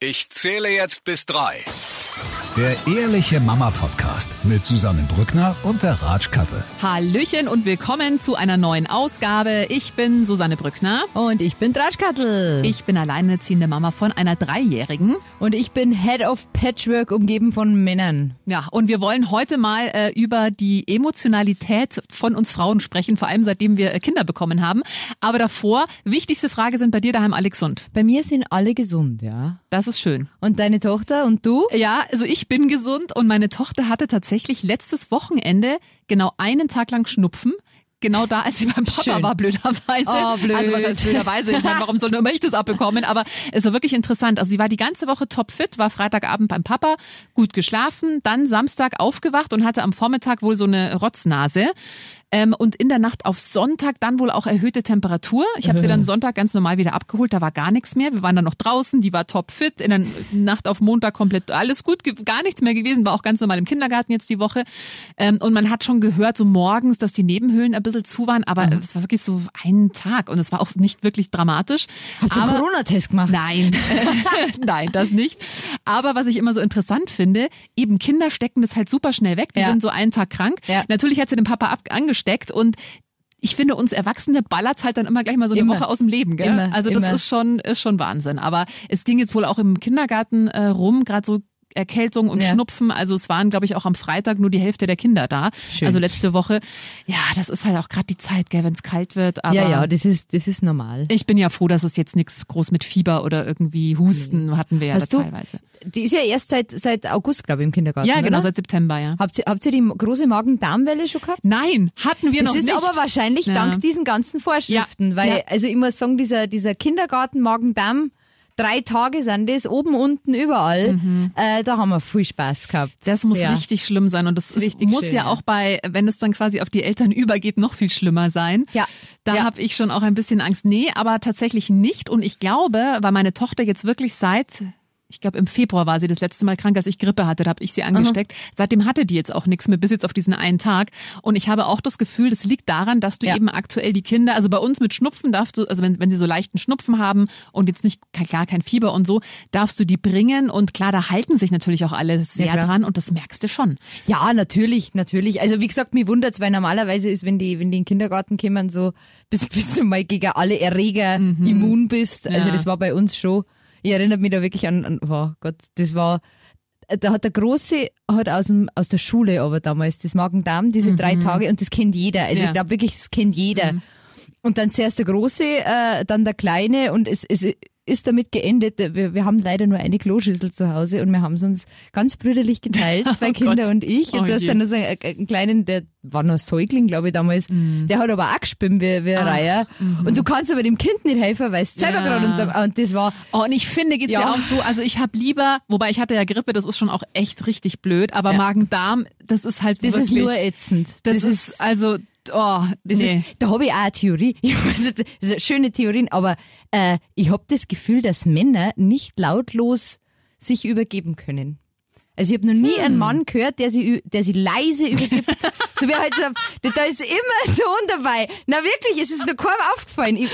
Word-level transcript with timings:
Ich 0.00 0.30
zähle 0.30 0.68
jetzt 0.68 1.02
bis 1.02 1.26
drei. 1.26 1.64
Der 2.58 2.74
Ehrliche 2.92 3.38
Mama 3.38 3.70
Podcast 3.70 4.36
mit 4.42 4.66
Susanne 4.66 5.06
Brückner 5.14 5.54
und 5.62 5.80
der 5.84 5.92
Ratschkattel. 6.02 6.64
Hallöchen 6.82 7.46
und 7.46 7.64
willkommen 7.64 8.20
zu 8.20 8.34
einer 8.34 8.56
neuen 8.56 8.88
Ausgabe. 8.88 9.66
Ich 9.68 9.92
bin 9.92 10.26
Susanne 10.26 10.56
Brückner. 10.56 11.04
Und 11.14 11.40
ich 11.40 11.54
bin 11.54 11.72
Draschkattel. 11.72 12.64
Ich 12.64 12.82
bin 12.82 12.96
alleinerziehende 12.96 13.68
Mama 13.68 13.92
von 13.92 14.10
einer 14.10 14.34
Dreijährigen. 14.34 15.18
Und 15.38 15.54
ich 15.54 15.70
bin 15.70 15.92
Head 15.92 16.26
of 16.26 16.52
Patchwork, 16.52 17.12
umgeben 17.12 17.52
von 17.52 17.84
Männern. 17.84 18.34
Ja, 18.44 18.66
und 18.72 18.88
wir 18.88 19.00
wollen 19.00 19.30
heute 19.30 19.56
mal 19.56 19.92
äh, 19.94 20.10
über 20.20 20.50
die 20.50 20.82
Emotionalität 20.88 22.02
von 22.12 22.34
uns 22.34 22.50
Frauen 22.50 22.80
sprechen, 22.80 23.16
vor 23.16 23.28
allem 23.28 23.44
seitdem 23.44 23.76
wir 23.76 23.94
äh, 23.94 24.00
Kinder 24.00 24.24
bekommen 24.24 24.66
haben. 24.66 24.82
Aber 25.20 25.38
davor, 25.38 25.84
wichtigste 26.02 26.48
Frage, 26.48 26.78
sind 26.78 26.90
bei 26.90 26.98
dir 26.98 27.12
daheim 27.12 27.34
alle 27.34 27.50
gesund? 27.50 27.86
Bei 27.92 28.02
mir 28.02 28.24
sind 28.24 28.46
alle 28.50 28.74
gesund, 28.74 29.22
ja. 29.22 29.60
Das 29.70 29.86
ist 29.86 30.00
schön. 30.00 30.28
Und 30.40 30.58
deine 30.58 30.80
Tochter 30.80 31.24
und 31.24 31.46
du? 31.46 31.68
Ja, 31.72 32.00
also 32.10 32.24
ich 32.24 32.47
bin 32.48 32.68
gesund 32.68 33.14
und 33.14 33.26
meine 33.26 33.48
Tochter 33.48 33.88
hatte 33.88 34.06
tatsächlich 34.06 34.62
letztes 34.62 35.10
Wochenende 35.10 35.78
genau 36.06 36.32
einen 36.38 36.68
Tag 36.68 36.90
lang 36.90 37.06
Schnupfen. 37.06 37.54
Genau 38.00 38.26
da, 38.26 38.42
als 38.42 38.58
sie 38.58 38.66
beim 38.66 38.84
Papa 38.84 39.02
Schön. 39.02 39.22
war, 39.24 39.34
blöderweise. 39.34 40.06
Oh, 40.06 40.36
blöd. 40.36 40.56
Also 40.56 40.72
was 40.72 40.84
heißt 40.84 41.02
blöderweise? 41.02 41.50
Ich 41.50 41.64
meine, 41.64 41.80
warum 41.80 41.96
soll 41.96 42.10
nur 42.10 42.20
immer 42.20 42.30
ich 42.30 42.38
das 42.38 42.54
abbekommen? 42.54 43.02
Aber 43.02 43.24
es 43.50 43.64
war 43.64 43.72
wirklich 43.72 43.92
interessant. 43.92 44.38
Also 44.38 44.52
sie 44.52 44.58
war 44.60 44.68
die 44.68 44.76
ganze 44.76 45.08
Woche 45.08 45.28
topfit, 45.28 45.78
war 45.78 45.90
Freitagabend 45.90 46.48
beim 46.48 46.62
Papa, 46.62 46.94
gut 47.34 47.52
geschlafen, 47.52 48.20
dann 48.22 48.46
Samstag 48.46 49.00
aufgewacht 49.00 49.52
und 49.52 49.64
hatte 49.64 49.82
am 49.82 49.92
Vormittag 49.92 50.42
wohl 50.42 50.54
so 50.54 50.64
eine 50.64 50.94
Rotznase. 50.94 51.72
Ähm, 52.30 52.54
und 52.56 52.76
in 52.76 52.88
der 52.90 52.98
Nacht 52.98 53.24
auf 53.24 53.38
Sonntag 53.38 53.96
dann 54.00 54.18
wohl 54.18 54.30
auch 54.30 54.46
erhöhte 54.46 54.82
Temperatur. 54.82 55.46
Ich 55.56 55.68
habe 55.68 55.78
sie 55.78 55.86
dann 55.86 56.04
Sonntag 56.04 56.34
ganz 56.34 56.52
normal 56.52 56.76
wieder 56.76 56.92
abgeholt, 56.92 57.32
da 57.32 57.40
war 57.40 57.50
gar 57.52 57.70
nichts 57.70 57.96
mehr. 57.96 58.12
Wir 58.12 58.20
waren 58.22 58.36
dann 58.36 58.44
noch 58.44 58.54
draußen, 58.54 59.00
die 59.00 59.12
war 59.12 59.26
topfit. 59.26 59.80
In 59.80 59.90
der 59.90 60.00
Nacht 60.32 60.68
auf 60.68 60.80
Montag 60.80 61.14
komplett 61.14 61.50
alles 61.50 61.84
gut, 61.84 62.02
gar 62.26 62.42
nichts 62.42 62.60
mehr 62.60 62.74
gewesen, 62.74 63.06
war 63.06 63.14
auch 63.14 63.22
ganz 63.22 63.40
normal 63.40 63.56
im 63.58 63.64
Kindergarten 63.64 64.12
jetzt 64.12 64.28
die 64.28 64.38
Woche. 64.38 64.64
Ähm, 65.16 65.38
und 65.40 65.52
man 65.54 65.70
hat 65.70 65.84
schon 65.84 66.00
gehört, 66.00 66.36
so 66.36 66.44
morgens, 66.44 66.98
dass 66.98 67.12
die 67.12 67.22
Nebenhöhlen 67.22 67.74
ein 67.74 67.82
bisschen 67.82 68.04
zu 68.04 68.26
waren, 68.26 68.44
aber 68.44 68.68
es 68.78 68.94
war 68.94 69.02
wirklich 69.02 69.22
so 69.22 69.42
ein 69.64 69.90
Tag 69.92 70.28
und 70.28 70.38
es 70.38 70.52
war 70.52 70.60
auch 70.60 70.74
nicht 70.74 71.02
wirklich 71.02 71.30
dramatisch. 71.30 71.86
Habt 72.20 72.36
ihr 72.36 72.42
einen 72.42 72.52
Corona-Test 72.56 73.10
gemacht? 73.10 73.30
Nein, 73.32 73.70
nein, 74.64 74.90
das 74.92 75.10
nicht. 75.12 75.38
Aber 75.84 76.14
was 76.14 76.26
ich 76.26 76.36
immer 76.36 76.52
so 76.54 76.60
interessant 76.60 77.10
finde, 77.10 77.48
eben 77.76 77.98
Kinder 77.98 78.30
stecken 78.30 78.60
das 78.62 78.76
halt 78.76 78.88
super 78.88 79.12
schnell 79.12 79.36
weg. 79.36 79.52
Die 79.54 79.60
Ja. 79.60 79.68
sind 79.70 79.82
so 79.82 79.88
einen 79.88 80.10
Tag 80.10 80.30
krank. 80.30 80.58
Ja. 80.66 80.84
Natürlich 80.88 81.20
hat 81.20 81.30
sie 81.30 81.36
den 81.36 81.44
Papa 81.44 81.68
ab 81.68 81.80
angesteckt 82.18 82.50
und 82.50 82.76
ich 83.40 83.54
finde, 83.54 83.76
uns 83.76 83.92
Erwachsene 83.92 84.42
ballert's 84.42 84.82
halt 84.82 84.96
dann 84.96 85.06
immer 85.06 85.22
gleich 85.22 85.36
mal 85.36 85.48
so 85.48 85.54
eine 85.54 85.60
Immer. 85.60 85.76
Woche 85.76 85.86
aus 85.86 85.98
dem 85.98 86.08
Leben, 86.08 86.36
gell? 86.36 86.48
Immer, 86.48 86.74
also 86.74 86.90
das 86.90 87.04
immer. 87.04 87.12
ist 87.12 87.28
schon, 87.28 87.60
ist 87.60 87.80
schon 87.80 88.00
Wahnsinn. 88.00 88.40
Aber 88.40 88.64
es 88.88 89.04
ging 89.04 89.20
jetzt 89.20 89.32
wohl 89.32 89.44
auch 89.44 89.60
im 89.60 89.78
Kindergarten 89.78 90.48
äh, 90.48 90.66
rum, 90.66 91.04
gerade 91.04 91.24
so 91.24 91.38
Erkältung 91.74 92.28
und 92.28 92.42
Ja. 92.42 92.48
Schnupfen. 92.50 92.90
Also 92.90 93.14
es 93.14 93.28
waren, 93.28 93.50
glaube 93.50 93.64
ich, 93.66 93.76
auch 93.76 93.84
am 93.84 93.94
Freitag 93.94 94.38
nur 94.38 94.50
die 94.50 94.58
Hälfte 94.58 94.86
der 94.86 94.96
Kinder 94.96 95.28
da. 95.28 95.50
Schön. 95.70 95.86
Also 95.86 95.98
letzte 95.98 96.32
Woche. 96.32 96.60
Ja, 97.06 97.16
das 97.36 97.48
ist 97.48 97.64
halt 97.64 97.76
auch 97.76 97.88
gerade 97.88 98.06
die 98.06 98.16
Zeit, 98.16 98.50
gell, 98.50 98.64
wenn 98.64 98.72
es 98.74 98.82
kalt 98.82 99.16
wird. 99.16 99.44
Aber 99.44 99.54
ja, 99.54 99.68
ja, 99.68 99.86
das 99.86 100.04
ist, 100.04 100.32
das 100.34 100.46
ist 100.48 100.62
normal. 100.62 101.06
ich 101.08 101.26
bin 101.26 101.38
ja 101.38 101.48
froh, 101.50 101.68
dass 101.68 101.84
es 101.84 101.96
jetzt 101.96 102.16
nichts 102.16 102.46
groß 102.48 102.70
mit 102.72 102.84
Fieber 102.84 103.24
oder 103.24 103.46
irgendwie 103.46 103.96
Husten 103.96 104.56
hatten 104.56 104.80
wir 104.80 104.88
ja 104.88 104.94
Hast 104.94 105.12
du- 105.12 105.22
teilweise. 105.22 105.60
Die 105.84 106.02
ist 106.02 106.12
ja 106.12 106.18
erst 106.20 106.50
seit, 106.50 106.72
seit 106.72 107.06
August, 107.08 107.44
glaube 107.44 107.62
ich, 107.62 107.66
im 107.66 107.70
Kindergarten. 107.72 108.08
Ja, 108.08 108.16
genau, 108.16 108.38
oder? 108.38 108.42
seit 108.42 108.56
September, 108.56 108.98
ja. 108.98 109.14
Habt 109.18 109.38
ihr, 109.38 109.44
habt 109.46 109.64
ihr 109.64 109.70
die 109.70 109.88
große 109.96 110.26
Magen-Darm-Welle 110.26 111.06
schon 111.06 111.20
gehabt? 111.20 111.38
Nein, 111.44 111.92
hatten 112.02 112.32
wir 112.32 112.40
Das 112.42 112.48
noch 112.48 112.56
ist 112.56 112.64
nicht. 112.64 112.74
aber 112.76 112.96
wahrscheinlich 112.96 113.46
Ja. 113.46 113.54
dank 113.54 113.80
diesen 113.80 114.02
ganzen 114.02 114.40
Vorschriften, 114.40 115.10
Ja. 115.10 115.16
weil, 115.16 115.44
also 115.46 115.68
ich 115.68 115.76
muss 115.76 115.96
sagen, 115.98 116.18
dieser, 116.18 116.48
dieser 116.48 116.74
Kindergarten 116.74 117.40
Magen-Darm, 117.40 118.10
drei 118.58 118.80
Tage 118.82 119.22
sind 119.22 119.48
das, 119.48 119.66
oben, 119.66 119.94
unten, 119.94 120.34
überall, 120.34 120.98
äh, 121.36 121.62
da 121.64 121.78
haben 121.78 121.88
wir 121.88 122.00
viel 122.00 122.24
Spaß 122.24 122.68
gehabt. 122.68 122.92
das 123.04 123.24
muss 123.24 123.38
Ja. 123.38 123.50
richtig 123.52 123.84
schlimm 123.84 124.08
sein 124.10 124.26
und 124.26 124.36
das 124.36 124.50
ist, 124.50 124.80
muss 124.82 125.04
schön, 125.04 125.14
ja 125.14 125.22
ja. 125.24 125.26
auch 125.30 125.40
bei, 125.42 125.80
wenn 125.88 126.06
es 126.08 126.18
dann 126.18 126.32
quasi 126.32 126.60
auf 126.60 126.68
die 126.68 126.82
Eltern 126.82 127.10
übergeht, 127.12 127.56
noch 127.56 127.72
viel 127.74 127.88
schlimmer 127.88 128.30
sein. 128.30 128.66
Ja. 128.72 128.86
Da 129.24 129.36
Ja. 129.36 129.44
habe 129.44 129.60
ich 129.60 129.76
schon 129.76 129.90
auch 129.90 130.02
ein 130.02 130.14
bisschen 130.14 130.40
Angst. 130.40 130.64
Nee, 130.64 130.88
aber 130.94 131.20
tatsächlich 131.20 131.70
nicht 131.70 132.10
und 132.10 132.22
ich 132.22 132.38
glaube, 132.38 132.98
weil 133.00 133.12
meine 133.12 133.32
Tochter 133.32 133.62
jetzt 133.62 133.84
wirklich 133.84 134.14
seit 134.14 134.64
ich 135.10 135.20
glaube, 135.22 135.38
im 135.38 135.46
Februar 135.46 135.86
war 135.86 136.00
sie 136.00 136.06
das 136.06 136.20
letzte 136.20 136.44
Mal 136.44 136.56
krank, 136.56 136.76
als 136.76 136.86
ich 136.86 136.98
Grippe 136.98 137.26
hatte, 137.26 137.42
da 137.42 137.48
habe 137.50 137.64
ich 137.64 137.72
sie 137.72 137.82
angesteckt. 137.82 138.34
Seitdem 138.56 138.84
hatte 138.84 139.06
die 139.06 139.14
jetzt 139.14 139.34
auch 139.34 139.46
nichts 139.46 139.66
mehr, 139.66 139.78
bis 139.78 139.90
jetzt 139.90 140.04
auf 140.04 140.12
diesen 140.12 140.34
einen 140.34 140.58
Tag. 140.58 140.90
Und 141.22 141.34
ich 141.34 141.48
habe 141.48 141.64
auch 141.66 141.80
das 141.80 141.96
Gefühl, 141.96 142.28
das 142.28 142.44
liegt 142.44 142.68
daran, 142.68 143.00
dass 143.00 143.18
du 143.18 143.26
Ja. 143.26 143.34
eben 143.34 143.48
aktuell 143.48 143.94
die 143.94 144.02
Kinder, 144.02 144.34
also 144.34 144.50
bei 144.50 144.58
uns 144.58 144.80
mit 144.80 144.92
Schnupfen 144.92 145.32
darfst 145.32 145.56
du, 145.56 145.64
also 145.64 145.82
wenn, 145.82 145.98
wenn 145.98 146.10
sie 146.10 146.16
so 146.18 146.26
leichten 146.26 146.58
Schnupfen 146.58 146.98
haben 146.98 147.28
und 147.52 147.68
jetzt 147.70 147.84
nicht 147.84 148.00
klar 148.12 148.44
kein 148.44 148.60
Fieber 148.60 148.92
und 148.92 149.06
so, 149.06 149.22
darfst 149.50 149.80
du 149.80 149.86
die 149.86 149.96
bringen. 149.96 150.50
Und 150.50 150.74
klar, 150.74 150.92
da 150.92 151.08
halten 151.10 151.38
sich 151.38 151.50
natürlich 151.50 151.86
auch 151.86 151.92
alle 151.92 152.22
sehr 152.22 152.52
klar. 152.52 152.66
dran 152.66 152.84
und 152.84 152.98
das 152.98 153.10
merkst 153.10 153.42
du 153.42 153.48
schon. 153.48 153.78
Ja, 154.06 154.32
natürlich, 154.34 154.92
natürlich. 154.94 155.40
Also 155.40 155.58
wie 155.60 155.68
gesagt, 155.68 155.94
mir 155.94 156.06
wundert's, 156.06 156.38
weil 156.38 156.50
normalerweise 156.50 157.08
ist, 157.08 157.24
wenn 157.24 157.38
die, 157.38 157.58
wenn 157.58 157.70
die 157.70 157.78
in 157.78 157.82
den 157.82 157.84
Kindergarten 157.86 158.36
kommen, 158.36 158.68
so 158.68 158.92
bis, 159.30 159.46
bis 159.48 159.74
du 159.76 159.84
mal 159.84 160.04
gegen 160.04 160.30
alle 160.32 160.60
Erreger 160.60 161.14
immun 161.16 161.88
bist. 161.88 162.26
Also 162.26 162.40
Mhm. 162.40 162.46
Ja. 162.48 162.52
das 162.52 162.66
war 162.66 162.76
bei 162.76 162.92
uns 162.92 163.16
schon. 163.16 163.44
Ich 163.82 163.92
erinnere 163.92 164.18
mich 164.18 164.30
da 164.30 164.42
wirklich 164.42 164.66
an, 164.66 164.84
an 164.84 165.00
oh 165.08 165.30
Gott, 165.40 165.56
das 165.76 165.94
war, 165.94 166.20
da 166.88 167.12
hat 167.12 167.24
der 167.24 167.30
Große 167.30 167.88
hat 168.10 168.28
aus, 168.28 168.46
dem, 168.46 168.68
aus 168.74 168.88
der 168.88 168.98
Schule 168.98 169.42
aber 169.42 169.60
damals 169.60 169.98
das 169.98 170.14
Magen-Darm, 170.14 170.72
diese 170.72 170.94
drei 170.96 171.14
Tage 171.16 171.48
und 171.48 171.60
das 171.60 171.70
kennt 171.70 171.94
jeder. 171.94 172.22
Also 172.24 172.34
Mhm. 172.34 172.38
Ja. 172.40 172.42
Mhm. 172.44 172.48
ich 172.48 172.52
glaube 172.54 172.70
wirklich, 172.70 172.92
das 172.92 173.10
kennt 173.10 173.36
jeder. 173.36 173.74
Und 174.42 174.56
dann 174.58 174.70
zuerst 174.70 174.98
der 174.98 175.06
Große, 175.06 175.44
äh, 175.44 176.04
dann 176.04 176.24
der 176.24 176.34
Kleine 176.34 176.92
und 176.92 177.08
es, 177.08 177.24
es 177.24 177.44
ist 177.88 178.06
damit 178.06 178.30
geendet. 178.32 178.78
Wir, 178.94 179.14
wir 179.14 179.24
haben 179.24 179.38
leider 179.38 179.66
nur 179.66 179.78
eine 179.78 179.98
Kloschüssel 179.98 180.52
zu 180.52 180.72
Hause 180.72 181.02
und 181.02 181.10
wir 181.10 181.20
haben 181.22 181.34
es 181.34 181.42
uns 181.42 181.66
ganz 181.92 182.16
brüderlich 182.16 182.60
geteilt, 182.60 183.06
zwei 183.18 183.30
Oh 183.30 183.32
Kinder 183.32 183.64
Gott. 183.64 183.70
und 183.72 183.84
ich. 183.84 184.12
Und 184.12 184.20
Oh 184.20 184.24
du 184.26 184.34
hast 184.34 184.46
dann 184.46 184.58
nur 184.58 184.66
so 184.66 184.74
einen, 184.76 184.96
einen 185.02 185.26
kleinen, 185.26 185.64
der 185.64 185.82
war 186.02 186.22
noch 186.22 186.38
Säugling, 186.38 186.86
glaube 186.86 187.08
ich, 187.08 187.12
damals. 187.12 187.46
Der 187.50 187.98
hat 187.98 188.08
aber 188.10 188.30
auch 188.32 188.40
gespimmt 188.40 188.80
wie, 188.80 189.04
wie 189.04 189.16
ein 189.16 189.26
Reiher. 189.26 189.66
Und 190.04 190.16
du 190.16 190.22
kannst 190.22 190.52
aber 190.52 190.62
dem 190.62 190.78
Kind 190.78 191.04
nicht 191.04 191.20
helfen, 191.20 191.50
weil 191.52 191.62
es 191.62 191.74
selber 191.74 191.98
Ja. 191.98 192.04
gerade 192.18 192.26
unter, 192.26 192.62
und 192.64 192.78
das 192.78 192.94
war, 192.94 193.12
Oh, 193.32 193.42
und 193.44 193.52
ich 193.52 193.66
finde, 193.66 193.98
geht's 193.98 194.12
ja. 194.12 194.20
Ja. 194.20 194.32
auch 194.32 194.38
so, 194.40 194.60
also 194.60 194.80
ich 194.80 194.98
habe 194.98 195.16
lieber, 195.18 195.58
wobei 195.68 195.90
ich 195.90 195.98
hatte 196.00 196.14
ja 196.14 196.24
Grippe, 196.24 196.52
das 196.52 196.64
ist 196.64 196.78
schon 196.78 196.88
auch 196.90 197.02
echt 197.14 197.46
richtig 197.46 197.80
blöd, 197.80 198.12
aber 198.14 198.32
Ja. 198.32 198.38
Magen-Darm, 198.38 199.06
das 199.26 199.44
ist 199.44 199.62
halt 199.62 199.78
das 199.84 199.94
wirklich... 199.94 200.04
ist 200.04 200.12
nur 200.12 200.32
ätzend. 200.34 200.88
Das, 201.06 201.24
ist, 201.24 201.60
also, 201.60 201.98
oh, 202.32 202.64
Das 202.84 202.98
nee. 202.98 203.18
ist, 203.18 203.36
da 203.38 203.50
habe 203.50 203.64
ich 203.66 203.72
auch 203.72 203.76
eine 203.76 203.92
Theorie. 203.92 204.36
Ich 204.42 204.54
weiß, 204.64 204.94
das 204.94 205.06
sind 205.20 205.42
schöne 205.42 205.72
Theorien, 205.72 206.08
aber 206.10 206.36
äh, 206.70 206.98
ich 207.14 207.30
habe 207.30 207.44
das 207.48 207.68
Gefühl, 207.68 208.02
dass 208.02 208.26
Männer 208.26 208.72
nicht 208.76 209.18
lautlos 209.18 209.98
sich 210.38 210.64
übergeben 210.64 211.16
können. 211.16 211.58
Also 212.18 212.34
ich 212.34 212.38
habe 212.40 212.48
noch 212.52 212.54
nie 212.60 212.76
Hm. 212.76 212.84
einen 212.84 212.98
Mann 212.98 213.24
gehört, 213.24 213.58
der 213.60 213.70
sie, 213.70 214.02
der 214.04 214.24
sie 214.24 214.32
leise 214.32 214.88
übergibt. 214.88 215.30
so 215.78 215.88
wie 215.88 215.94
halt 215.94 216.14
so, 216.14 216.22
da 216.74 216.82
ist 216.82 217.00
immer 217.00 217.36
ein 217.46 217.54
Ton 217.56 217.86
dabei. 217.88 218.28
Na 218.46 218.56
wirklich, 218.58 219.00
es 219.00 219.10
ist 219.10 219.24
nur 219.24 219.36
kaum 219.36 219.52
aufgefallen. 219.76 220.16
Ich, 220.16 220.28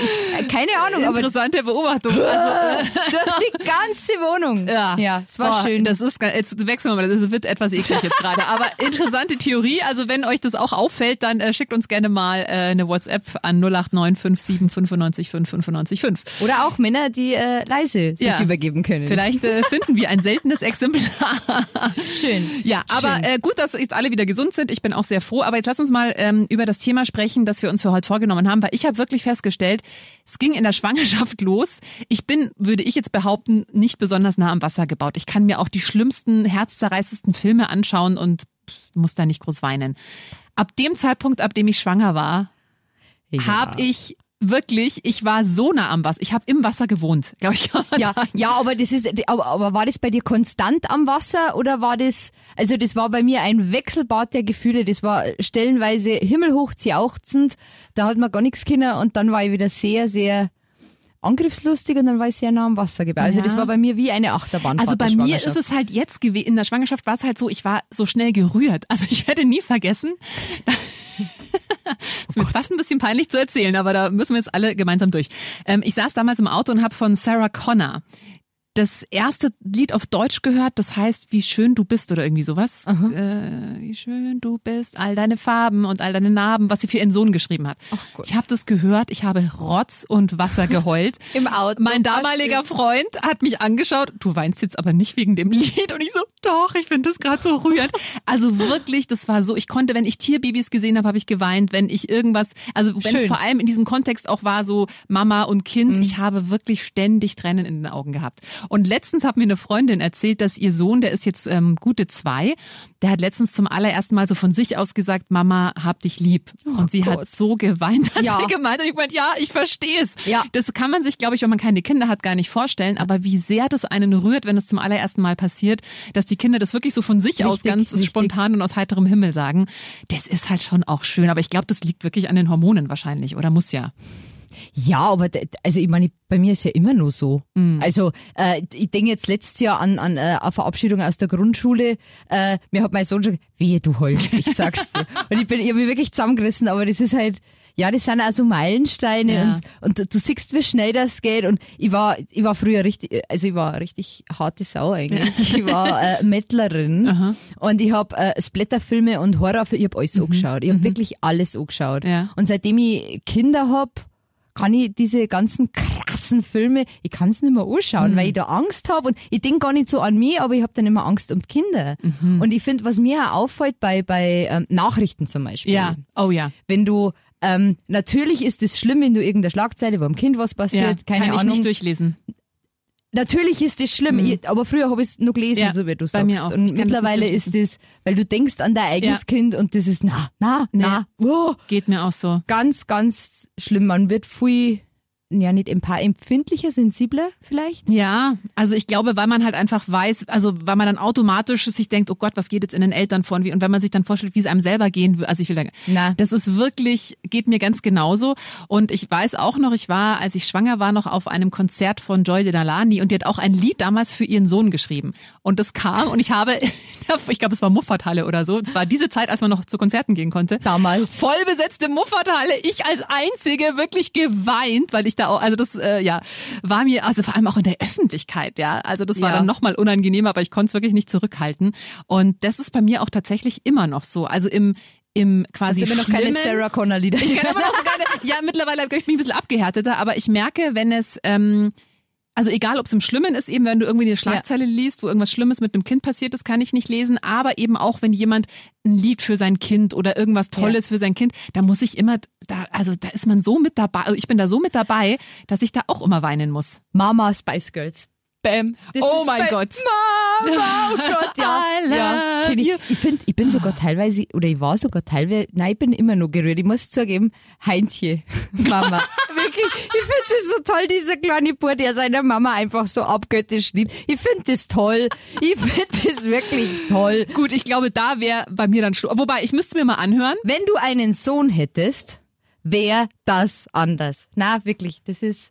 keine 0.47 0.71
Ahnung, 0.79 1.03
aber 1.05 1.21
durch 1.21 1.25
Interessante 1.35 1.63
Beobachtung. 1.63 2.13
Also, 2.13 3.17
die 3.41 3.57
ganze 3.59 4.13
Wohnung. 4.19 4.67
ja, 4.67 4.97
ja, 4.97 5.23
es 5.27 5.37
war 5.39 5.51
Boah, 5.51 5.61
schön. 5.67 5.83
Das 5.83 6.01
ist, 6.01 6.17
jetzt 6.21 6.65
wechseln 6.67 6.91
wir 6.91 6.95
mal, 6.95 7.07
das 7.09 7.29
wird 7.31 7.45
etwas 7.45 7.71
eklig 7.73 8.01
jetzt 8.01 8.17
gerade. 8.17 8.45
Aber 8.47 8.65
interessante 8.79 9.37
Theorie. 9.37 9.81
Also 9.83 10.07
wenn 10.07 10.25
euch 10.25 10.41
das 10.41 10.55
auch 10.55 10.73
auffällt, 10.73 11.21
dann 11.23 11.39
äh, 11.39 11.53
schickt 11.53 11.73
uns 11.73 11.87
gerne 11.87 12.09
mal 12.09 12.39
äh, 12.39 12.71
eine 12.71 12.87
WhatsApp 12.87 13.23
an 13.43 13.63
08957 13.63 14.71
95 14.71 15.29
5 15.29 15.49
95 15.49 16.01
5. 16.01 16.23
Oder 16.41 16.65
auch 16.65 16.77
Männer, 16.79 17.09
die 17.09 17.33
äh, 17.35 17.63
leise 17.67 18.15
sich 18.15 18.21
Ja. 18.27 18.41
übergeben 18.41 18.81
können. 18.83 19.07
Vielleicht 19.07 19.43
äh, 19.43 19.61
finden 19.63 19.95
wir 19.95 20.09
ein 20.09 20.21
seltenes 20.23 20.61
Exemplar. 20.63 21.67
Schön. 22.01 22.49
Ja, 22.63 22.83
aber 22.87 23.15
Schön. 23.15 23.23
äh, 23.23 23.39
gut, 23.41 23.57
dass 23.57 23.73
jetzt 23.73 23.93
alle 23.93 24.11
wieder 24.11 24.25
gesund 24.25 24.53
sind. 24.53 24.71
Ich 24.71 24.81
bin 24.81 24.93
auch 24.93 25.03
sehr 25.03 25.21
froh. 25.21 25.41
Aber 25.43 25.57
jetzt 25.57 25.65
lass 25.65 25.79
uns 25.79 25.89
mal 25.91 26.13
ähm, 26.17 26.45
über 26.49 26.65
das 26.65 26.79
Thema 26.79 27.05
sprechen, 27.05 27.45
das 27.45 27.61
wir 27.61 27.69
uns 27.69 27.81
für 27.81 27.91
heute 27.91 28.07
vorgenommen 28.07 28.49
haben, 28.49 28.61
weil 28.61 28.69
ich 28.73 28.85
habe 28.85 28.97
wirklich 28.97 29.23
festgestellt, 29.23 29.81
es 30.25 30.39
ging 30.39 30.53
in 30.53 30.63
der 30.63 30.71
Schwangerschaft 30.73 31.41
los. 31.41 31.69
Ich 32.07 32.25
bin, 32.25 32.51
würde 32.57 32.83
ich 32.83 32.95
jetzt 32.95 33.11
behaupten, 33.11 33.65
nicht 33.71 33.97
besonders 33.97 34.37
nah 34.37 34.51
am 34.51 34.61
Wasser 34.61 34.87
gebaut. 34.87 35.17
Ich 35.17 35.25
kann 35.25 35.45
mir 35.45 35.59
auch 35.59 35.69
die 35.69 35.81
schlimmsten, 35.81 36.45
herzzerreißendsten 36.45 37.33
Filme 37.33 37.69
anschauen 37.69 38.17
und 38.17 38.43
pff, 38.69 38.95
muss 38.95 39.15
da 39.15 39.25
nicht 39.25 39.41
groß 39.41 39.61
weinen. 39.61 39.95
Ab 40.55 40.75
dem 40.77 40.95
Zeitpunkt, 40.95 41.41
ab 41.41 41.53
dem 41.53 41.67
ich 41.67 41.79
schwanger 41.79 42.15
war, 42.15 42.49
Ja. 43.31 43.45
habe 43.45 43.81
ich 43.81 44.15
wirklich, 44.39 44.99
ich 45.03 45.23
war 45.23 45.43
so 45.43 45.71
nah 45.71 45.89
am 45.89 46.03
Wasser. 46.03 46.21
Ich 46.21 46.33
habe 46.33 46.43
im 46.47 46.63
Wasser 46.63 46.87
gewohnt, 46.87 47.33
glaube 47.39 47.55
ich. 47.55 47.69
Ja, 47.97 48.13
sagen. 48.13 48.29
ja, 48.33 48.51
aber 48.51 48.75
das 48.75 48.91
ist, 48.91 49.07
aber, 49.27 49.45
aber 49.45 49.73
war 49.73 49.85
das 49.85 49.99
bei 49.99 50.09
dir 50.09 50.21
konstant 50.21 50.89
am 50.89 51.07
Wasser 51.07 51.55
oder 51.55 51.81
war 51.81 51.97
das, 51.97 52.31
also 52.55 52.77
das 52.77 52.95
war 52.95 53.09
bei 53.09 53.23
mir 53.23 53.41
ein 53.41 53.71
Wechselbad 53.71 54.33
der 54.33 54.43
Gefühle. 54.43 54.85
Das 54.85 55.01
war 55.03 55.23
stellenweise 55.39 56.11
himmelhoch 56.11 56.73
jauchzend. 56.83 57.55
Da 57.93 58.07
hat 58.07 58.17
man 58.17 58.31
gar 58.31 58.41
nichts 58.41 58.65
können 58.65 58.93
und 58.97 59.15
dann 59.15 59.31
war 59.31 59.43
ich 59.43 59.51
wieder 59.51 59.69
sehr, 59.69 60.07
sehr 60.07 60.49
angriffslustig 61.21 61.97
und 61.97 62.05
dann 62.05 62.19
war 62.19 62.27
ich 62.27 62.35
sehr 62.35 62.51
nah 62.51 62.67
am 62.67 62.77
Wasser 62.77 63.03
gebaut. 63.03 63.23
Also 63.25 63.39
Ja. 63.39 63.43
das 63.45 63.57
war 63.57 63.65
bei 63.65 63.77
mir 63.77 63.97
wie 63.97 64.11
eine 64.11 64.33
Achterbahn. 64.33 64.79
Also 64.79 64.95
bei 64.95 65.09
mir 65.09 65.37
ist 65.37 65.55
es 65.55 65.71
halt 65.71 65.89
jetzt 65.89 66.21
gewesen, 66.21 66.45
in 66.45 66.55
der 66.55 66.65
Schwangerschaft 66.65 67.05
war 67.07 67.15
es 67.15 67.23
halt 67.23 67.39
so, 67.39 67.49
ich 67.49 67.65
war 67.65 67.81
so 67.89 68.05
schnell 68.05 68.31
gerührt. 68.31 68.85
Also 68.89 69.05
ich 69.09 69.27
werde 69.27 69.43
nie 69.45 69.61
vergessen. 69.61 70.13
ist 72.29 72.35
mir 72.35 72.45
fast 72.45 72.71
ein 72.71 72.77
bisschen 72.77 72.99
peinlich 72.99 73.29
zu 73.29 73.37
erzählen, 73.37 73.75
aber 73.75 73.93
da 73.93 74.09
müssen 74.09 74.33
wir 74.33 74.37
jetzt 74.37 74.53
alle 74.53 74.75
gemeinsam 74.75 75.11
durch. 75.11 75.27
Ähm, 75.65 75.81
ich 75.83 75.93
saß 75.93 76.13
damals 76.13 76.39
im 76.39 76.47
Auto 76.47 76.71
und 76.71 76.83
habe 76.83 76.95
von 76.95 77.15
Sarah 77.15 77.49
Connor 77.49 78.01
das 78.75 79.03
erste 79.09 79.51
Lied 79.63 79.93
auf 79.93 80.05
Deutsch 80.05 80.41
gehört, 80.43 80.73
das 80.75 80.95
heißt 80.95 81.31
Wie 81.31 81.41
schön 81.41 81.73
du 81.75 81.83
bist 81.83 82.11
oder 82.11 82.23
irgendwie 82.23 82.43
sowas. 82.43 82.85
Äh, 82.85 83.79
wie 83.79 83.95
schön 83.95 84.39
du 84.39 84.57
bist, 84.57 84.97
all 84.99 85.15
deine 85.15 85.37
Farben 85.37 85.85
und 85.85 86.01
all 86.01 86.13
deine 86.13 86.29
Narben, 86.29 86.69
was 86.69 86.81
sie 86.81 86.87
für 86.87 86.97
ihren 86.97 87.11
Sohn 87.11 87.31
geschrieben 87.31 87.67
hat. 87.67 87.77
Gott. 88.13 88.27
ich 88.27 88.35
habe 88.35 88.45
das 88.47 88.65
gehört, 88.65 89.11
ich 89.11 89.23
habe 89.23 89.51
Rotz 89.59 90.05
und 90.07 90.37
Wasser 90.37 90.67
geheult. 90.67 91.17
Im 91.33 91.47
Auto. 91.47 91.81
Mein 91.81 92.03
damaliger 92.03 92.63
Freund 92.63 93.07
hat 93.21 93.41
mich 93.41 93.61
angeschaut, 93.61 94.13
du 94.19 94.35
weinst 94.35 94.61
jetzt 94.61 94.77
aber 94.77 94.93
nicht 94.93 95.17
wegen 95.17 95.35
dem 95.35 95.51
Lied 95.51 95.91
und 95.93 96.01
ich 96.01 96.11
so, 96.11 96.19
doch, 96.41 96.75
ich 96.75 96.87
finde 96.87 97.09
das 97.09 97.19
gerade 97.19 97.41
so 97.41 97.55
rührend. 97.57 97.91
Also 98.25 98.57
wirklich, 98.59 99.07
das 99.07 99.27
war 99.27 99.43
so, 99.43 99.55
ich 99.55 99.67
konnte, 99.67 99.95
wenn 99.95 100.05
ich 100.05 100.17
Tierbabys 100.17 100.69
gesehen 100.69 100.97
habe, 100.97 101.07
habe 101.07 101.17
ich 101.17 101.25
geweint, 101.25 101.71
wenn 101.71 101.89
ich 101.89 102.09
irgendwas, 102.09 102.47
also 102.73 102.93
wenn 102.95 103.15
es 103.15 103.27
vor 103.27 103.39
allem 103.39 103.59
in 103.59 103.65
diesem 103.65 103.85
Kontext 103.85 104.29
auch 104.29 104.43
war, 104.43 104.63
so 104.63 104.87
Mama 105.07 105.43
und 105.43 105.55
Mhm. 105.55 105.63
Kind, 105.63 105.97
ich 105.97 106.17
habe 106.17 106.49
wirklich 106.49 106.83
ständig 106.83 107.35
Tränen 107.35 107.65
in 107.65 107.81
den 107.83 107.91
Augen 107.91 108.11
gehabt. 108.11 108.41
Und 108.69 108.87
letztens 108.87 109.23
hat 109.23 109.37
mir 109.37 109.43
eine 109.43 109.57
Freundin 109.57 110.01
erzählt, 110.01 110.41
dass 110.41 110.57
ihr 110.57 110.71
Sohn, 110.73 111.01
der 111.01 111.11
ist 111.11 111.25
jetzt 111.25 111.47
ähm, 111.47 111.75
gute 111.79 112.07
zwei, 112.07 112.55
der 113.01 113.11
hat 113.11 113.21
letztens 113.21 113.51
zum 113.53 113.67
allerersten 113.67 114.15
Mal 114.15 114.27
so 114.27 114.35
von 114.35 114.51
sich 114.53 114.77
aus 114.77 114.93
gesagt, 114.93 115.29
Mama, 115.29 115.73
hab 115.81 115.99
dich 116.01 116.19
lieb. 116.19 116.51
und 116.65 116.89
sie 116.91 117.03
hat 117.05 117.17
Gott. 117.19 117.27
so 117.27 117.55
geweint, 117.55 118.15
hat 118.15 118.23
Ja. 118.23 118.39
sie 118.39 118.53
gemeint. 118.53 118.81
Und 118.81 118.87
ich 118.87 118.95
meinte, 118.95 119.15
ja, 119.15 119.29
ich 119.37 119.51
verstehe 119.51 120.01
es. 120.01 120.15
Ja. 120.25 120.43
Das 120.53 120.73
kann 120.73 120.89
man 120.91 121.03
sich, 121.03 121.17
glaube 121.17 121.35
ich, 121.35 121.41
wenn 121.41 121.49
man 121.49 121.59
keine 121.59 121.81
Kinder 121.81 122.07
hat, 122.07 122.23
gar 122.23 122.35
nicht 122.35 122.49
vorstellen. 122.49 122.97
Aber 122.97 123.23
wie 123.23 123.37
sehr 123.37 123.67
das 123.69 123.85
einen 123.85 124.13
rührt, 124.13 124.45
wenn 124.45 124.57
es 124.57 124.65
zum 124.67 124.79
allerersten 124.79 125.21
Mal 125.21 125.35
passiert, 125.35 125.81
dass 126.13 126.25
die 126.25 126.35
Kinder 126.37 126.59
das 126.59 126.73
wirklich 126.73 126.93
so 126.93 127.01
von 127.01 127.21
sich 127.21 127.45
aus 127.45 127.55
Richtig, 127.55 127.71
ganz 127.71 127.91
richtig. 127.93 128.09
spontan 128.09 128.53
und 128.53 128.61
aus 128.61 128.75
heiterem 128.75 129.05
Himmel 129.05 129.33
sagen. 129.33 129.67
Das 130.09 130.27
ist 130.27 130.49
halt 130.49 130.63
schon 130.63 130.83
auch 130.83 131.03
schön. 131.03 131.29
Aber 131.29 131.39
ich 131.39 131.49
glaube, 131.49 131.65
das 131.67 131.81
liegt 131.81 132.03
wirklich 132.03 132.29
an 132.29 132.35
den 132.35 132.49
Hormonen 132.49 132.89
wahrscheinlich. 132.89 133.35
Oder 133.35 133.49
muss 133.49 133.71
ja. 133.71 133.91
Ja, 134.77 134.99
aber 134.99 135.29
also 135.63 135.79
ich 135.79 135.87
meine, 135.87 136.11
bei 136.27 136.37
mir 136.37 136.51
ist 136.51 136.65
ja 136.65 136.71
immer 136.71 136.93
nur 136.93 137.11
so. 137.11 137.41
Mhm. 137.55 137.79
Also 137.81 138.11
äh, 138.35 138.61
ich 138.73 138.91
denke 138.91 139.09
jetzt 139.09 139.27
letztes 139.27 139.61
Jahr 139.61 139.79
an, 139.79 139.99
an 139.99 140.17
äh, 140.17 140.37
eine 140.41 140.51
Verabschiedung 140.51 141.01
aus 141.01 141.17
der 141.17 141.29
Grundschule. 141.29 141.97
Äh, 142.29 142.57
mir 142.71 142.83
hat 142.83 142.91
mein 142.91 143.05
Sohn 143.05 143.23
schon 143.23 143.33
gesagt, 143.33 143.49
wehe, 143.57 143.79
du 143.79 143.97
heulst, 144.01 144.33
ich 144.33 144.45
sag's 144.45 144.91
dir. 144.91 145.05
und 145.31 145.39
ich 145.39 145.47
bin 145.47 145.61
ich 145.61 145.69
hab 145.69 145.75
mich 145.77 145.87
wirklich 145.87 146.11
zusammengerissen, 146.11 146.67
aber 146.67 146.85
das 146.85 146.99
ist 146.99 147.13
halt, 147.13 147.37
ja, 147.77 147.89
das 147.91 148.03
sind 148.05 148.19
also 148.19 148.43
Meilensteine 148.43 149.33
Ja. 149.33 149.59
und, 149.81 149.99
und 149.99 150.13
du- 150.13 150.19
siehst, 150.19 150.53
wie 150.53 150.63
schnell 150.63 150.91
das 150.93 151.21
geht. 151.21 151.45
Und 151.45 151.59
ich 151.77 151.91
war, 151.93 152.17
ich 152.31 152.43
war 152.43 152.55
früher 152.55 152.83
richtig, 152.83 153.21
also 153.29 153.47
ich 153.47 153.55
war 153.55 153.79
richtig 153.79 154.25
harte 154.37 154.65
Sau 154.65 154.91
eigentlich. 154.91 155.29
Ich 155.39 155.65
war 155.65 156.01
äh, 156.01 156.23
Mettlerin 156.23 157.35
und 157.59 157.79
ich 157.81 157.91
habe 157.91 158.15
äh, 158.17 158.41
Splatterfilme 158.41 159.19
und 159.21 159.39
Horrorfilme, 159.39 159.79
ich 159.85 159.89
habe 159.89 159.99
alles 159.99 160.19
angeschaut. 160.19 160.63
Ich 160.63 160.69
habe 160.71 160.83
wirklich 160.83 161.13
alles 161.21 161.55
angeschaut. 161.55 162.03
Ja. 162.03 162.29
Und 162.35 162.47
seitdem 162.47 162.77
ich 162.77 163.21
Kinder 163.25 163.69
hab, 163.69 164.05
kann 164.55 164.73
ich 164.73 164.95
diese 164.95 165.27
ganzen 165.27 165.71
krassen 165.71 166.41
Filme, 166.41 166.85
ich 167.03 167.11
kann 167.11 167.29
es 167.29 167.41
nicht 167.43 167.53
mehr 167.53 167.65
anschauen, 167.65 168.13
Mhm. 168.13 168.15
weil 168.15 168.27
ich 168.29 168.33
da 168.33 168.43
Angst 168.45 168.89
habe 168.89 169.09
und 169.09 169.17
ich 169.29 169.41
denk 169.41 169.61
gar 169.61 169.73
nicht 169.73 169.89
so 169.89 169.99
an 169.99 170.17
mich, 170.17 170.41
aber 170.41 170.55
ich 170.55 170.63
habe 170.63 170.73
dann 170.73 170.87
immer 170.87 171.05
Angst 171.05 171.31
um 171.31 171.39
die 171.39 171.47
Kinder. 171.47 171.95
Mhm. 172.21 172.41
Und 172.41 172.53
ich 172.53 172.63
finde, 172.63 172.83
was 172.85 172.97
mir 172.97 173.31
auch 173.31 173.43
auffällt 173.43 173.79
bei, 173.79 174.01
bei 174.01 174.47
ähm, 174.49 174.65
Nachrichten 174.69 175.27
zum 175.27 175.43
Beispiel, 175.43 175.73
Ja. 175.73 175.95
Oh 176.15 176.31
ja. 176.31 176.51
wenn 176.67 176.85
du 176.85 177.11
ähm, 177.41 177.75
natürlich 177.87 178.43
ist 178.43 178.63
es 178.63 178.79
schlimm, 178.79 179.01
wenn 179.01 179.13
du 179.13 179.23
irgendeine 179.23 179.51
Schlagzeile, 179.51 179.99
wo 179.99 180.05
am 180.05 180.15
Kind 180.15 180.37
was 180.39 180.51
ja. 180.51 180.57
passiert, 180.63 181.05
keine 181.05 181.25
kann 181.25 181.33
ich 181.35 181.39
Ahnung. 181.41 181.51
nicht 181.51 181.65
durchlesen. 181.65 182.15
Natürlich 183.15 183.61
ist 183.61 183.79
es 183.81 183.95
schlimm, 183.95 184.19
ich, 184.19 184.47
aber 184.47 184.65
früher 184.65 184.89
habe 184.89 185.01
ich 185.01 185.07
es 185.09 185.19
nur 185.19 185.33
gelesen, 185.33 185.61
Ja, 185.61 185.73
so 185.73 185.87
wie 185.87 185.95
du 185.95 186.05
bei 186.05 186.09
sagst. 186.09 186.25
mir 186.25 186.43
auch. 186.43 186.51
Ich 186.51 186.57
Und 186.57 186.67
das 186.67 186.77
mittlerweile 186.77 187.27
ist 187.29 187.55
es, 187.55 187.79
weil 188.03 188.13
du 188.15 188.25
denkst 188.25 188.59
an 188.59 188.75
dein 188.75 188.91
eigenes 188.91 189.19
Ja. 189.21 189.25
Kind 189.25 189.55
und 189.55 189.73
das 189.73 189.87
ist 189.87 190.03
na, 190.03 190.29
na, 190.39 190.67
na, 190.73 191.07
oh, 191.19 191.53
Geht 191.67 191.87
mir 191.87 192.03
auch 192.03 192.11
so. 192.11 192.41
ganz, 192.47 192.87
ganz 192.87 193.49
schlimm. 193.57 193.85
Man 193.87 194.09
wird 194.09 194.25
viel, 194.25 194.81
ja 195.31 195.51
nicht 195.51 195.69
ein 195.69 195.81
paar 195.81 196.01
empfindlicher, 196.01 196.71
sensibler 196.71 197.29
vielleicht. 197.41 197.89
Ja, 197.89 198.37
also 198.53 198.75
ich 198.75 198.85
glaube, 198.85 199.15
weil 199.15 199.25
man 199.27 199.43
halt 199.43 199.55
einfach 199.55 199.83
weiß, 199.87 200.27
also 200.27 200.53
weil 200.61 200.75
man 200.75 200.85
dann 200.85 200.97
automatisch 200.99 201.65
sich 201.65 201.89
denkt, 201.89 202.11
oh 202.11 202.15
Gott, 202.15 202.33
was 202.35 202.47
geht 202.47 202.61
jetzt 202.63 202.73
in 202.75 202.81
den 202.81 202.91
Eltern 202.91 203.23
vor? 203.23 203.37
Und 203.37 203.43
wie- 203.43 203.51
und 203.51 203.59
wenn 203.61 203.71
man 203.71 203.81
sich 203.81 203.89
dann 203.89 204.03
vorstellt, 204.03 204.35
wie 204.35 204.39
es 204.39 204.45
einem 204.45 204.61
selber 204.61 204.89
gehen 204.91 205.17
würde, 205.17 205.27
also 205.29 205.41
ich 205.41 205.49
will 205.49 205.55
sagen, 205.55 205.71
Na. 205.87 206.13
das 206.17 206.31
ist 206.31 206.55
wirklich, 206.55 207.17
geht 207.23 207.47
mir 207.47 207.57
ganz 207.57 207.81
genauso. 207.81 208.35
Und 208.67 208.91
ich 208.91 209.09
weiß 209.09 209.33
auch 209.35 209.57
noch, 209.57 209.71
ich 209.73 209.89
war, 209.89 210.19
als 210.19 210.35
ich 210.35 210.45
schwanger 210.45 210.79
war, 210.79 210.91
noch 210.91 211.07
auf 211.07 211.27
einem 211.27 211.49
Konzert 211.49 212.01
von 212.01 212.23
Joy 212.23 212.43
Denalani 212.43 213.01
und 213.01 213.09
die 213.11 213.15
hat 213.15 213.25
auch 213.25 213.39
ein 213.39 213.53
Lied 213.53 213.81
damals 213.81 214.13
für 214.13 214.25
ihren 214.25 214.47
Sohn 214.47 214.69
geschrieben. 214.69 215.13
Und 215.41 215.59
das 215.59 215.73
kam 215.73 216.07
und 216.09 216.19
ich 216.19 216.29
habe, 216.31 216.59
ich 217.29 217.39
glaube, 217.39 217.55
es 217.55 217.61
war 217.63 217.71
Muffathalle 217.71 218.25
oder 218.27 218.45
so. 218.45 218.59
Es 218.59 218.75
war 218.75 218.85
diese 218.85 219.09
Zeit, 219.09 219.29
als 219.29 219.41
man 219.41 219.49
noch 219.49 219.65
zu 219.65 219.77
Konzerten 219.79 220.13
gehen 220.13 220.29
konnte. 220.29 220.59
Damals. 220.59 221.17
Vollbesetzte 221.17 221.89
Muffathalle. 221.89 222.53
Ich 222.63 222.85
als 222.85 223.01
Einzige 223.07 223.75
wirklich 223.75 224.13
geweint, 224.13 224.93
weil 224.93 225.07
ich 225.07 225.14
da 225.15 225.27
auch, 225.27 225.41
also 225.41 225.55
das, 225.55 225.75
äh, 225.75 225.99
ja, 225.99 226.21
war 226.63 226.83
mir, 226.83 227.05
also 227.05 227.23
vor 227.23 227.35
allem 227.35 227.47
auch 227.47 227.57
in 227.57 227.63
der 227.63 227.77
Öffentlichkeit, 227.79 228.59
ja. 228.59 228.79
Also 228.79 229.05
das 229.05 229.21
war 229.21 229.29
Ja. 229.29 229.35
dann 229.37 229.45
nochmal 229.45 229.75
unangenehmer, 229.75 230.29
aber 230.29 230.41
ich 230.41 230.51
konnte 230.51 230.69
es 230.69 230.73
wirklich 230.73 230.93
nicht 230.93 231.09
zurückhalten. 231.09 231.73
Und 232.07 232.43
das 232.43 232.59
ist 232.59 232.71
bei 232.71 232.81
mir 232.81 233.01
auch 233.01 233.09
tatsächlich 233.09 233.61
immer 233.65 233.87
noch 233.87 234.03
so. 234.03 234.25
Also 234.25 234.49
im, 234.49 234.75
im 235.13 235.45
quasi 235.53 235.83
immer 235.83 235.95
noch 235.95 236.09
keine 236.09 236.33
Sarah 236.33 236.69
Connor 236.69 236.99
Lieder. 236.99 237.17
ich 237.19 237.35
kann 237.35 237.49
immer 237.51 237.61
noch 237.61 237.75
so 237.75 237.83
keine, 237.83 238.03
ja, 238.29 238.35
mittlerweile 238.43 238.87
bin 238.87 238.99
ich 238.99 239.07
ein 239.07 239.17
bisschen 239.17 239.31
abgehärteter, 239.31 239.97
aber 239.97 240.17
ich 240.17 240.27
merke, 240.27 240.71
wenn 240.73 240.91
es, 240.91 241.19
ähm, 241.23 241.71
also 242.35 242.51
egal, 242.51 242.77
ob 242.77 242.85
es 242.85 242.93
im 242.93 243.01
Schlimmen 243.01 243.33
ist, 243.33 243.47
eben 243.47 243.65
wenn 243.65 243.79
du 243.79 243.85
irgendwie 243.85 244.05
eine 244.05 244.17
Schlagzeile 244.17 244.65
liest, 244.65 245.01
wo 245.01 245.07
irgendwas 245.07 245.31
Schlimmes 245.31 245.61
mit 245.61 245.73
einem 245.73 245.85
Kind 245.85 246.01
passiert 246.01 246.33
ist, 246.33 246.43
kann 246.43 246.59
ich 246.61 246.73
nicht 246.73 246.89
lesen, 246.89 247.17
aber 247.17 247.57
eben 247.57 247.77
auch, 247.77 248.01
wenn 248.01 248.11
jemand 248.13 248.47
ein 248.85 248.97
Lied 248.97 249.21
für 249.21 249.37
sein 249.37 249.57
Kind 249.57 249.93
oder 249.93 250.17
irgendwas 250.17 250.49
Tolles 250.49 250.89
für 250.89 250.97
sein 250.97 251.15
Kind, 251.15 251.31
da 251.53 251.61
muss 251.61 251.81
ich 251.81 251.97
immer, 251.97 252.17
da, 252.45 252.65
also 252.71 252.93
da 252.99 253.07
ist 253.07 253.25
man 253.25 253.41
so 253.41 253.57
mit 253.59 253.77
dabei, 253.77 254.01
also 254.01 254.15
ich 254.15 254.27
bin 254.27 254.37
da 254.37 254.47
so 254.47 254.59
mit 254.59 254.75
dabei, 254.75 255.17
dass 255.47 255.61
ich 255.61 255.71
da 255.71 255.81
auch 255.87 256.01
immer 256.01 256.21
weinen 256.21 256.51
muss. 256.51 256.81
Mama 256.91 257.33
Spice 257.33 257.71
Girls. 257.71 258.09
Bam. 258.45 258.75
Das 258.93 259.01
Oh 259.03 259.23
mein 259.25 259.47
Gott. 259.49 259.69
Mama, 260.45 260.91
oh 260.93 260.97
Gott, 260.97 261.31
ja. 261.35 261.63
Ja. 261.95 262.49
Ich, 262.51 262.67
ich 262.89 262.97
finde, 262.97 263.23
ich 263.25 263.35
bin 263.35 263.49
sogar 263.49 263.75
teilweise, 263.75 264.25
oder 264.33 264.47
ich 264.47 264.59
war 264.59 264.77
sogar 264.77 265.03
teilweise, 265.03 265.47
nein, 265.51 265.71
ich 265.71 265.79
bin 265.79 265.93
immer 265.93 266.15
noch 266.15 266.29
gerührt. 266.29 266.59
Ich 266.59 266.65
muss 266.65 266.91
zugeben, 266.91 267.31
Heintje, 267.65 268.21
Mama. 268.51 269.01
Wirklich, 269.33 269.65
ich 269.65 270.01
finde 270.01 270.25
das 270.27 270.49
so 270.55 270.63
toll, 270.63 270.87
dieser 270.87 271.17
kleine 271.17 271.55
Bub, 271.55 271.75
der 271.75 271.95
seiner 271.95 272.21
Mama 272.21 272.53
einfach 272.53 272.85
so 272.85 273.01
abgöttisch 273.01 273.73
liebt. 273.73 273.91
Ich 274.05 274.19
finde 274.19 274.43
das 274.45 274.67
toll. 274.67 275.09
Ich 275.41 275.59
finde 275.59 275.87
das 276.05 276.25
wirklich 276.25 276.69
toll. 276.87 277.25
Gut, 277.33 277.51
ich 277.51 277.63
glaube, 277.63 277.89
da 277.89 278.19
wäre 278.19 278.45
bei 278.51 278.67
mir 278.67 278.83
dann 278.83 278.93
Schluss. 278.93 279.17
Wobei, 279.17 279.43
ich 279.43 279.53
müsste 279.53 279.75
mir 279.75 279.85
mal 279.85 279.95
anhören. 279.95 280.37
Wenn 280.43 280.63
du 280.67 280.75
einen 280.75 281.13
Sohn 281.13 281.49
hättest, 281.49 282.21
wäre 282.63 283.09
das 283.25 283.67
anders. 283.73 284.29
Na, 284.35 284.63
wirklich, 284.65 285.01
das 285.03 285.23
ist, 285.23 285.49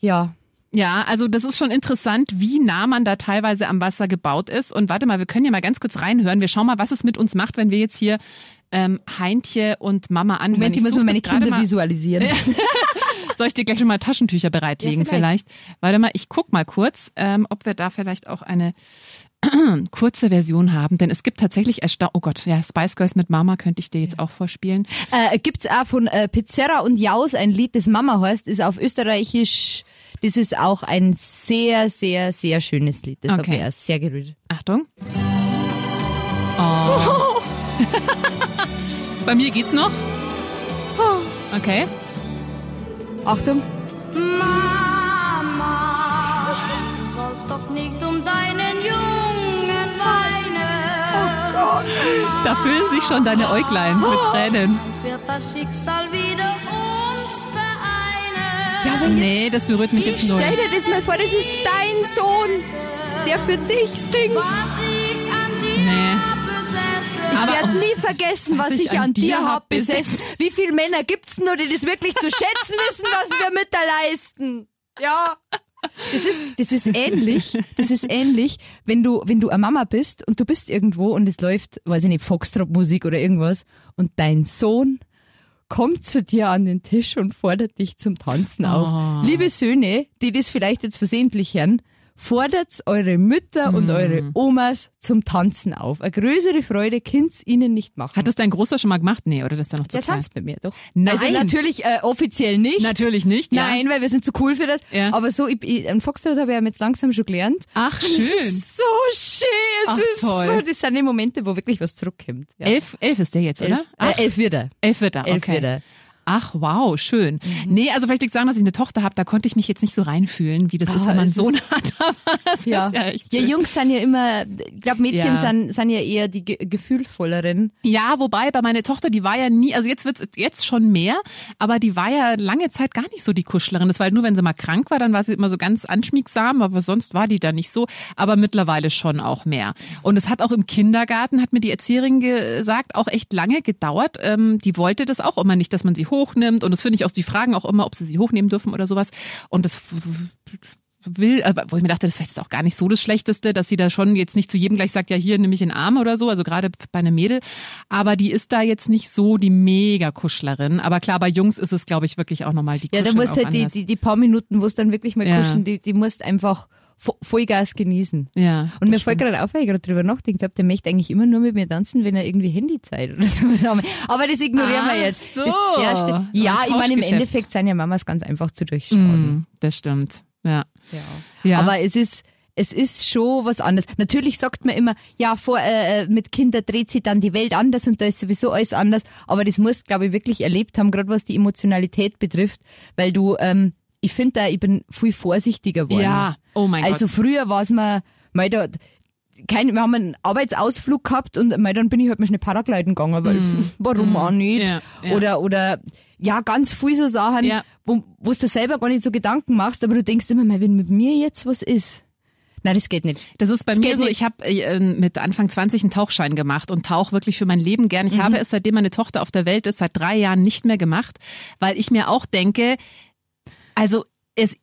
ja. 0.00 0.34
Ja, 0.72 1.02
also 1.02 1.26
das 1.26 1.42
ist 1.44 1.58
schon 1.58 1.70
interessant, 1.72 2.30
wie 2.36 2.60
nah 2.60 2.86
man 2.86 3.04
da 3.04 3.16
teilweise 3.16 3.66
am 3.66 3.80
Wasser 3.80 4.06
gebaut 4.06 4.48
ist. 4.48 4.72
Und 4.72 4.88
warte 4.88 5.04
mal, 5.06 5.18
wir 5.18 5.26
können 5.26 5.44
ja 5.44 5.50
mal 5.50 5.60
ganz 5.60 5.80
kurz 5.80 5.98
reinhören. 6.00 6.40
Wir 6.40 6.48
schauen 6.48 6.66
mal, 6.66 6.78
was 6.78 6.92
es 6.92 7.02
mit 7.02 7.18
uns 7.18 7.34
macht, 7.34 7.56
wenn 7.56 7.70
wir 7.70 7.78
jetzt 7.78 7.96
hier 7.96 8.18
ähm, 8.70 9.00
Heintje 9.18 9.76
und 9.80 10.10
Mama 10.10 10.36
anhören. 10.36 10.60
Moment, 10.60 10.80
muss 10.80 10.90
such 10.90 10.98
mir 10.98 11.04
meine 11.04 11.20
Kinder 11.20 11.48
mal. 11.50 11.60
visualisieren. 11.60 12.28
Soll 13.36 13.48
ich 13.48 13.54
dir 13.54 13.64
gleich 13.64 13.78
schon 13.78 13.88
mal 13.88 13.98
Taschentücher 13.98 14.50
bereitlegen 14.50 15.04
Ja, 15.04 15.08
vielleicht. 15.10 15.48
vielleicht. 15.48 15.78
Warte 15.80 15.98
mal, 15.98 16.10
ich 16.12 16.28
guck 16.28 16.52
mal 16.52 16.64
kurz, 16.64 17.10
ähm, 17.16 17.46
ob 17.50 17.66
wir 17.66 17.74
da 17.74 17.90
vielleicht 17.90 18.28
auch 18.28 18.42
eine 18.42 18.72
kurze 19.90 20.28
Version 20.28 20.72
haben. 20.72 20.98
Denn 20.98 21.10
es 21.10 21.24
gibt 21.24 21.40
tatsächlich 21.40 21.82
ersta 21.82 22.10
Oh 22.12 22.20
Gott, 22.20 22.46
ja, 22.46 22.62
Spice 22.62 22.94
Girls 22.94 23.16
mit 23.16 23.28
Mama 23.28 23.56
könnte 23.56 23.80
ich 23.80 23.90
dir 23.90 24.02
jetzt 24.02 24.18
auch 24.20 24.30
vorspielen. 24.30 24.86
Äh, 25.10 25.38
gibt's 25.38 25.66
auch 25.66 25.86
von 25.86 26.06
äh, 26.06 26.28
Pizzerra 26.28 26.80
und 26.80 26.96
Jaus 26.96 27.34
ein 27.34 27.50
Lied, 27.50 27.74
das 27.74 27.86
Mama 27.88 28.20
heißt, 28.20 28.46
ist 28.46 28.62
auf 28.62 28.78
Österreichisch. 28.80 29.82
Das 30.22 30.36
ist 30.36 30.58
auch 30.58 30.82
ein 30.82 31.14
sehr, 31.16 31.88
sehr, 31.88 32.32
sehr 32.32 32.60
schönes 32.60 33.02
Lied. 33.02 33.18
Das 33.22 33.32
Okay. 33.32 33.40
hat 33.40 33.48
mich 33.48 33.64
auch 33.66 33.72
sehr 33.72 33.98
gerührt. 34.00 34.34
Achtung. 34.48 34.86
Oh. 36.58 37.40
Bei 39.26 39.34
mir 39.34 39.50
geht's 39.50 39.72
noch. 39.72 39.90
Okay. 41.56 41.86
Achtung. 43.24 43.62
Mama, 44.12 45.66
sollst 47.14 47.48
doch 47.48 47.70
nicht 47.70 48.02
um 48.02 48.22
deinen 48.24 48.76
Jungen 48.76 49.90
weinen. 49.98 50.58
Oh 51.14 51.52
Gott. 51.52 51.84
Da 52.44 52.54
füllen 52.56 52.88
sich 52.90 53.02
schon 53.04 53.24
deine 53.24 53.48
Äuglein 53.50 53.98
mit 54.00 54.18
Tränen. 54.32 54.78
Uns 54.86 55.02
wird 55.02 55.20
das 55.26 55.42
Schicksal 55.52 56.04
wieder 56.12 56.54
uns 56.70 56.79
jetzt, 59.00 59.10
Nee, 59.18 59.50
das 59.50 59.64
berührt 59.66 59.92
mich 59.92 60.06
jetzt 60.06 60.28
null. 60.28 60.40
stell 60.40 60.56
dir 60.56 60.74
das 60.74 60.88
mal 60.88 61.02
vor, 61.02 61.16
das 61.16 61.32
ist 61.32 61.50
dein 61.64 62.04
Sohn, 62.04 62.50
der 63.26 63.38
für 63.40 63.56
dich 63.58 63.90
singt. 63.90 64.34
Was 64.34 64.78
ich 64.78 65.32
an 65.32 65.60
dir 65.60 65.84
Nee. 65.84 66.58
besessen. 66.58 67.20
Ich 67.32 67.46
werde 67.54 67.78
nie 67.78 68.00
vergessen, 68.00 68.58
was, 68.58 68.70
ich 68.72 68.98
an 68.98 69.12
dir 69.14 69.38
hab 69.44 69.68
besessen. 69.68 70.18
Wie 70.38 70.50
viele 70.50 70.72
Männer 70.72 71.02
gibt's 71.04 71.38
nur, 71.38 71.56
die 71.56 71.68
das 71.68 71.84
wirklich 71.84 72.14
zu 72.14 72.28
schätzen 72.28 72.74
wissen, 72.88 73.04
was 73.10 73.30
wir 73.30 73.50
mit 73.52 73.68
der 73.72 73.80
leisten? 74.08 74.68
Ja. 75.00 75.36
Das 76.12 76.26
ist, 76.26 76.42
das 76.58 76.72
ist 76.72 76.86
ähnlich, 76.94 77.56
das 77.78 77.90
ist 77.90 78.04
ähnlich, 78.10 78.58
wenn 78.84 79.02
du, 79.02 79.22
wenn 79.24 79.40
du 79.40 79.48
eine 79.48 79.56
Mama 79.58 79.84
bist 79.84 80.26
und 80.28 80.38
du 80.38 80.44
bist 80.44 80.68
irgendwo 80.68 81.14
und 81.14 81.26
es 81.26 81.40
läuft, 81.40 81.80
weiß 81.86 82.02
ich 82.04 82.10
nicht, 82.10 82.22
Foxtrot-Musik 82.22 83.06
oder 83.06 83.18
irgendwas 83.18 83.64
und 83.96 84.10
dein 84.16 84.44
Sohn 84.44 85.00
kommt 85.70 86.04
zu 86.04 86.22
dir 86.22 86.50
an 86.50 86.66
den 86.66 86.82
Tisch 86.82 87.16
und 87.16 87.34
fordert 87.34 87.78
dich 87.78 87.96
zum 87.96 88.16
Tanzen 88.16 88.66
auf. 88.66 89.24
Liebe 89.24 89.48
Söhne, 89.48 90.06
die 90.20 90.32
das 90.32 90.50
vielleicht 90.50 90.82
jetzt 90.82 90.98
versehentlich 90.98 91.54
hören, 91.54 91.80
fordert 92.20 92.80
eure 92.86 93.16
Mütter 93.18 93.72
und 93.72 93.90
eure 93.90 94.30
Omas 94.34 94.90
zum 95.00 95.24
Tanzen 95.24 95.72
auf. 95.72 96.02
Eine 96.02 96.10
größere 96.10 96.62
Freude 96.62 97.00
könnt's 97.00 97.42
ihnen 97.46 97.72
nicht 97.72 97.96
machen. 97.96 98.14
Hat 98.16 98.28
das 98.28 98.34
dein 98.34 98.50
Großer 98.50 98.78
schon 98.78 98.90
mal 98.90 98.98
gemacht? 98.98 99.22
Nee, 99.26 99.42
oder 99.42 99.56
das 99.56 99.68
ist 99.68 99.72
ja 99.72 99.78
noch 99.78 99.86
zu 99.86 99.96
der 99.96 100.02
klein? 100.02 100.16
tanzt 100.16 100.34
mit 100.34 100.44
mir, 100.44 100.56
doch. 100.60 100.74
Nein. 100.92 101.08
Also 101.14 101.30
natürlich 101.30 101.84
äh, 101.84 101.98
offiziell 102.02 102.58
nicht. 102.58 102.82
Natürlich 102.82 103.24
nicht, 103.24 103.52
ja. 103.52 103.66
Nein, 103.66 103.88
weil 103.88 104.02
wir 104.02 104.08
sind 104.08 104.24
zu 104.24 104.32
cool 104.38 104.54
für 104.54 104.66
das. 104.66 104.82
Ja. 104.92 105.12
Aber 105.14 105.30
so, 105.30 105.48
ich, 105.48 105.64
ich, 105.64 105.88
ein 105.88 106.00
Foxtrot 106.02 106.36
habe 106.38 106.52
ich 106.52 106.58
ja 106.58 106.64
jetzt 106.64 106.78
langsam 106.78 107.12
schon 107.12 107.24
gelernt. 107.24 107.64
Ach, 107.74 107.98
Das 107.98 108.08
schön. 108.08 108.48
ist 108.48 108.76
so 108.76 108.82
schön. 109.12 109.48
Es 109.84 109.88
Ach, 109.88 109.98
ist 109.98 110.20
toll. 110.20 110.46
so, 110.46 110.60
das 110.60 110.78
sind 110.78 110.94
die 110.94 111.02
Momente, 111.02 111.46
wo 111.46 111.56
wirklich 111.56 111.80
was 111.80 111.94
zurückkommt. 111.96 112.48
Ja. 112.58 112.66
Elf, 112.66 112.96
elf 113.00 113.18
ist 113.18 113.34
der 113.34 113.42
jetzt, 113.42 113.62
oder? 113.62 113.84
Elf, 113.98 114.18
äh, 114.18 114.22
elf 114.22 114.36
wird 114.36 114.54
er. 114.54 114.70
Elf 114.82 115.00
wird 115.00 115.16
er, 115.16 115.26
Elf 115.26 115.42
okay. 115.42 115.52
wird 115.54 115.64
er. 115.64 115.82
Ach, 116.32 116.50
wow, 116.54 116.98
schön. 116.98 117.40
Mhm. 117.66 117.74
Nee, 117.74 117.90
also 117.90 118.06
vielleicht 118.06 118.22
liegt 118.22 118.32
sagen, 118.34 118.46
dass 118.46 118.56
ich 118.56 118.62
eine 118.62 118.72
Tochter 118.72 119.02
habe, 119.02 119.14
da 119.16 119.24
konnte 119.24 119.46
ich 119.48 119.56
mich 119.56 119.66
jetzt 119.68 119.82
nicht 119.82 119.94
so 119.94 120.02
reinfühlen, 120.02 120.70
wie 120.72 120.78
das 120.78 120.88
ist, 120.88 121.02
Ah, 121.02 121.06
wenn 121.08 121.16
man 121.16 121.18
einen 121.24 121.32
Sohn 121.32 121.54
ist- 121.54 121.70
hat. 121.70 121.92
Aber 121.98 122.38
das 122.44 122.64
Ja. 122.64 122.86
ist 122.86 122.94
ja 122.94 123.02
echt 123.08 123.32
ja, 123.32 123.40
schön. 123.40 123.48
Jungs 123.50 123.74
sind 123.74 123.90
ja 123.90 123.98
immer, 123.98 124.42
ich 124.46 124.80
glaube, 124.80 125.02
Mädchen 125.02 125.34
Ja. 125.34 125.36
sind, 125.36 125.74
sind 125.74 125.90
ja 125.90 126.00
eher 126.00 126.28
die 126.28 126.44
ge 126.44 126.56
gefühlvolleren. 127.04 127.72
Ja, 127.82 128.14
wobei 128.18 128.50
bei 128.50 128.62
meiner 128.62 128.82
Tochter, 128.82 129.10
die 129.10 129.24
war 129.24 129.36
ja 129.36 129.50
nie, 129.50 129.74
also 129.74 129.88
jetzt 129.88 130.04
wird's 130.04 130.22
jetzt 130.36 130.64
schon 130.66 130.90
mehr, 130.92 131.16
aber 131.58 131.78
die 131.78 131.96
war 131.96 132.10
ja 132.10 132.34
lange 132.38 132.68
Zeit 132.70 132.94
gar 132.94 133.08
nicht 133.10 133.24
so 133.24 133.32
die 133.32 133.42
Kuschlerin. 133.42 133.88
Das 133.88 133.98
war 133.98 134.04
halt 134.04 134.14
nur, 134.14 134.22
wenn 134.22 134.36
sie 134.36 134.42
mal 134.42 134.52
krank 134.52 134.90
war, 134.90 134.98
dann 134.98 135.12
war 135.12 135.22
sie 135.24 135.32
immer 135.32 135.48
so 135.48 135.56
ganz 135.56 135.84
anschmiegsam, 135.84 136.62
aber 136.62 136.80
sonst 136.80 137.14
war 137.14 137.26
die 137.26 137.38
da 137.40 137.52
nicht 137.52 137.70
so. 137.70 137.86
Aber 138.16 138.36
mittlerweile 138.36 138.90
schon 138.90 139.20
auch 139.20 139.44
mehr. 139.44 139.74
Und 140.02 140.16
es 140.16 140.28
hat 140.28 140.42
auch 140.42 140.52
im 140.52 140.66
Kindergarten, 140.66 141.40
hat 141.42 141.52
mir 141.52 141.60
die 141.60 141.70
Erzieherin 141.70 142.20
gesagt, 142.20 142.94
auch 142.94 143.06
echt 143.08 143.32
lange 143.32 143.62
gedauert. 143.62 144.16
Ähm, 144.20 144.58
die 144.58 144.76
wollte 144.76 145.04
das 145.06 145.20
auch 145.20 145.38
immer 145.38 145.56
nicht, 145.56 145.72
dass 145.72 145.84
man 145.84 145.94
sie 145.94 146.06
hochnimmt. 146.20 146.64
Und 146.64 146.70
das 146.70 146.82
finde 146.82 146.96
ich 146.96 147.04
auch, 147.04 147.10
die 147.10 147.22
fragen 147.22 147.54
auch 147.54 147.64
immer, 147.64 147.86
ob 147.86 147.94
sie 147.94 148.04
sie 148.04 148.18
hochnehmen 148.18 148.48
dürfen 148.48 148.72
oder 148.72 148.86
sowas. 148.86 149.10
Und 149.48 149.64
das 149.64 149.80
will, 151.04 151.42
aber 151.42 151.64
wo 151.68 151.76
ich 151.76 151.82
mir 151.82 151.88
dachte, 151.88 152.06
das 152.06 152.10
ist 152.14 152.16
vielleicht 152.18 152.40
auch 152.40 152.50
gar 152.50 152.62
nicht 152.62 152.76
so 152.76 152.86
das 152.88 153.00
Schlechteste, 153.00 153.54
dass 153.54 153.68
sie 153.68 153.76
da 153.76 153.88
schon 153.88 154.16
jetzt 154.16 154.36
nicht 154.36 154.50
zu 154.50 154.58
jedem 154.58 154.76
gleich 154.76 154.92
sagt, 154.92 155.08
ja 155.10 155.16
hier 155.16 155.38
nehme 155.38 155.54
ich 155.54 155.62
in 155.62 155.70
den 155.70 155.76
Arm 155.76 155.96
oder 155.96 156.18
so, 156.18 156.28
also 156.28 156.42
gerade 156.42 156.68
bei 156.92 156.98
einem 156.98 157.14
Mädel, 157.14 157.40
aber 157.88 158.16
die 158.16 158.30
ist 158.30 158.52
da 158.52 158.60
jetzt 158.60 158.88
nicht 158.88 159.08
so 159.08 159.38
die 159.38 159.48
Mega-Kuschlerin, 159.50 160.78
aber 160.78 161.00
klar, 161.00 161.18
bei 161.18 161.28
Jungs 161.28 161.56
ist 161.56 161.72
es, 161.72 161.86
glaube 161.86 162.04
ich, 162.06 162.18
wirklich 162.18 162.44
auch 162.44 162.52
nochmal 162.52 162.78
die 162.78 162.90
Ja, 162.92 163.02
da 163.02 163.12
musst 163.12 163.36
halt 163.36 163.52
die, 163.52 163.66
die, 163.66 163.86
die 163.86 163.96
paar 163.96 164.16
Minuten, 164.16 164.60
wo 164.60 164.66
es 164.66 164.74
dann 164.74 164.92
wirklich 164.92 165.16
mal 165.16 165.26
Ja. 165.26 165.38
kuscheln, 165.38 165.64
die, 165.64 165.80
die 165.80 165.94
musst 165.94 166.22
einfach 166.22 166.68
Vollgas 167.22 167.74
genießen. 167.74 168.28
ja, 168.34 168.68
Und 168.80 168.90
mir 168.90 169.00
fällt 169.00 169.18
gerade 169.18 169.42
auf, 169.42 169.54
weil 169.54 169.62
ich 169.62 169.68
gerade 169.68 169.80
drüber 169.80 170.02
nachdenkt 170.02 170.42
habe, 170.42 170.52
der 170.54 170.64
möchte 170.66 170.90
eigentlich 170.90 171.10
immer 171.10 171.24
nur 171.26 171.40
mit 171.40 171.54
mir 171.54 171.66
tanzen, 171.66 172.04
wenn 172.04 172.14
er 172.14 172.26
irgendwie 172.26 172.50
Handyzeit 172.50 173.10
oder 173.12 173.22
so 173.26 173.46
haben. 173.66 173.80
Aber 174.06 174.26
das 174.26 174.40
ignorieren 174.40 174.84
Ah, 174.88 174.94
wir 174.94 175.02
jetzt. 175.02 175.34
so. 175.34 175.44
Das, 175.44 176.02
ja, 176.02 176.28
ja 176.32 176.58
ich 176.66 176.70
meine, 176.74 176.92
im. 176.94 177.02
Endeffekt 177.02 177.52
sind 177.52 177.66
ja 177.66 177.74
Mamas 177.74 178.04
ganz 178.04 178.22
einfach 178.22 178.50
zu 178.50 178.64
durchschauen. 178.66 179.22
Mm, 179.38 179.46
das 179.60 179.76
stimmt, 179.76 180.12
ja. 180.44 180.64
Ja. 180.92 180.98
ja. 181.42 181.60
Aber 181.60 181.80
es 181.80 181.96
ist, 181.96 182.22
es 182.54 182.72
ist 182.72 183.08
schon 183.08 183.46
was 183.46 183.60
anderes. 183.62 183.86
Natürlich 183.96 184.36
sagt 184.36 184.66
man 184.66 184.74
immer, 184.76 184.94
ja, 185.16 185.36
vor, 185.36 185.58
äh, 185.58 186.06
mit 186.06 186.30
Kindern 186.32 186.64
dreht 186.66 186.90
sich 186.90 187.02
dann 187.02 187.22
die 187.22 187.32
Welt 187.32 187.54
anders 187.54 187.86
und 187.86 188.00
da 188.00 188.04
ist 188.04 188.20
sowieso 188.20 188.50
alles 188.50 188.74
anders. 188.74 189.04
Aber 189.26 189.44
das 189.44 189.56
musst, 189.56 189.86
glaube 189.86 190.06
ich, 190.06 190.12
wirklich 190.12 190.42
erlebt 190.42 190.76
haben, 190.76 190.90
gerade 190.90 191.08
was 191.08 191.24
die 191.24 191.36
Emotionalität 191.36 192.18
betrifft, 192.18 192.60
weil 192.96 193.12
du, 193.12 193.36
ähm, 193.38 193.72
ich 194.02 194.12
finde 194.12 194.32
da, 194.32 194.48
ich 194.48 194.60
bin 194.60 194.82
viel 194.90 195.12
vorsichtiger 195.14 195.84
geworden. 195.86 196.02
ja, 196.02 196.36
oh 196.54 196.66
mein 196.66 196.84
Also 196.84 197.06
Gott. 197.06 197.14
früher 197.14 197.48
war 197.48 197.62
es 197.62 197.70
mir, 197.70 198.02
mal 198.32 198.48
da, 198.50 198.66
kein, 199.48 199.72
wir 199.72 199.80
haben 199.80 199.94
einen 199.94 200.16
Arbeitsausflug 200.22 201.04
gehabt 201.04 201.38
und 201.38 201.56
mal 201.58 201.72
dann 201.72 201.88
bin 201.88 202.00
ich 202.00 202.08
halt 202.08 202.18
mal 202.18 202.26
schnell 202.26 202.38
Paragliden 202.38 202.94
gegangen, 202.94 203.24
weil 203.24 203.40
warum 203.78 204.14
auch 204.16 204.30
nicht? 204.30 204.64
Mm. 204.66 204.66
Ja, 204.68 204.82
ja. 205.02 205.16
Oder, 205.16 205.40
oder 205.40 205.80
ja, 206.18 206.40
ganz 206.42 206.74
viel 206.74 206.94
so 206.94 207.06
Sachen, 207.08 207.44
Ja. 207.46 207.64
wo, 207.86 208.04
du 208.18 208.32
selber 208.34 208.78
gar 208.78 208.88
nicht 208.88 209.02
so 209.02 209.10
Gedanken 209.10 209.56
machst, 209.56 209.82
aber 209.82 209.94
du 209.94 210.02
denkst 210.02 210.28
immer 210.30 210.44
mal, 210.44 210.60
wenn 210.60 210.74
mit 210.76 210.90
mir 210.90 211.16
jetzt 211.16 211.46
was 211.46 211.62
ist. 211.62 212.04
Nein, 212.62 212.74
das 212.74 212.90
geht 212.90 213.06
nicht. 213.06 213.26
Das 213.38 213.48
ist 213.48 213.64
bei 213.64 213.72
Es 213.72 213.78
mir 213.78 213.96
so, 213.96 214.04
nicht. 214.04 214.12
ich 214.12 214.22
habe 214.22 214.44
äh, 214.44 214.78
mit 214.78 215.16
Anfang 215.16 215.48
20 215.48 215.82
einen 215.82 215.90
Tauchschein 215.90 216.34
gemacht 216.34 216.70
und 216.70 216.84
tauch 216.84 217.10
wirklich 217.10 217.38
für 217.38 217.46
mein 217.46 217.58
Leben 217.58 217.88
gern. 217.88 218.06
Ich 218.06 218.16
Mhm. 218.18 218.22
habe 218.22 218.38
es, 218.38 218.50
seitdem 218.50 218.74
meine 218.74 218.90
Tochter 218.90 219.22
auf 219.22 219.30
der 219.30 219.46
Welt 219.46 219.66
ist, 219.66 219.78
seit 219.78 219.96
drei 219.96 220.14
Jahren 220.16 220.42
nicht 220.42 220.66
mehr 220.66 220.76
gemacht, 220.76 221.16
weil 221.58 221.78
ich 221.78 221.90
mir 221.90 222.10
auch 222.10 222.26
denke, 222.26 222.76
also 223.74 224.04
es 224.34 224.56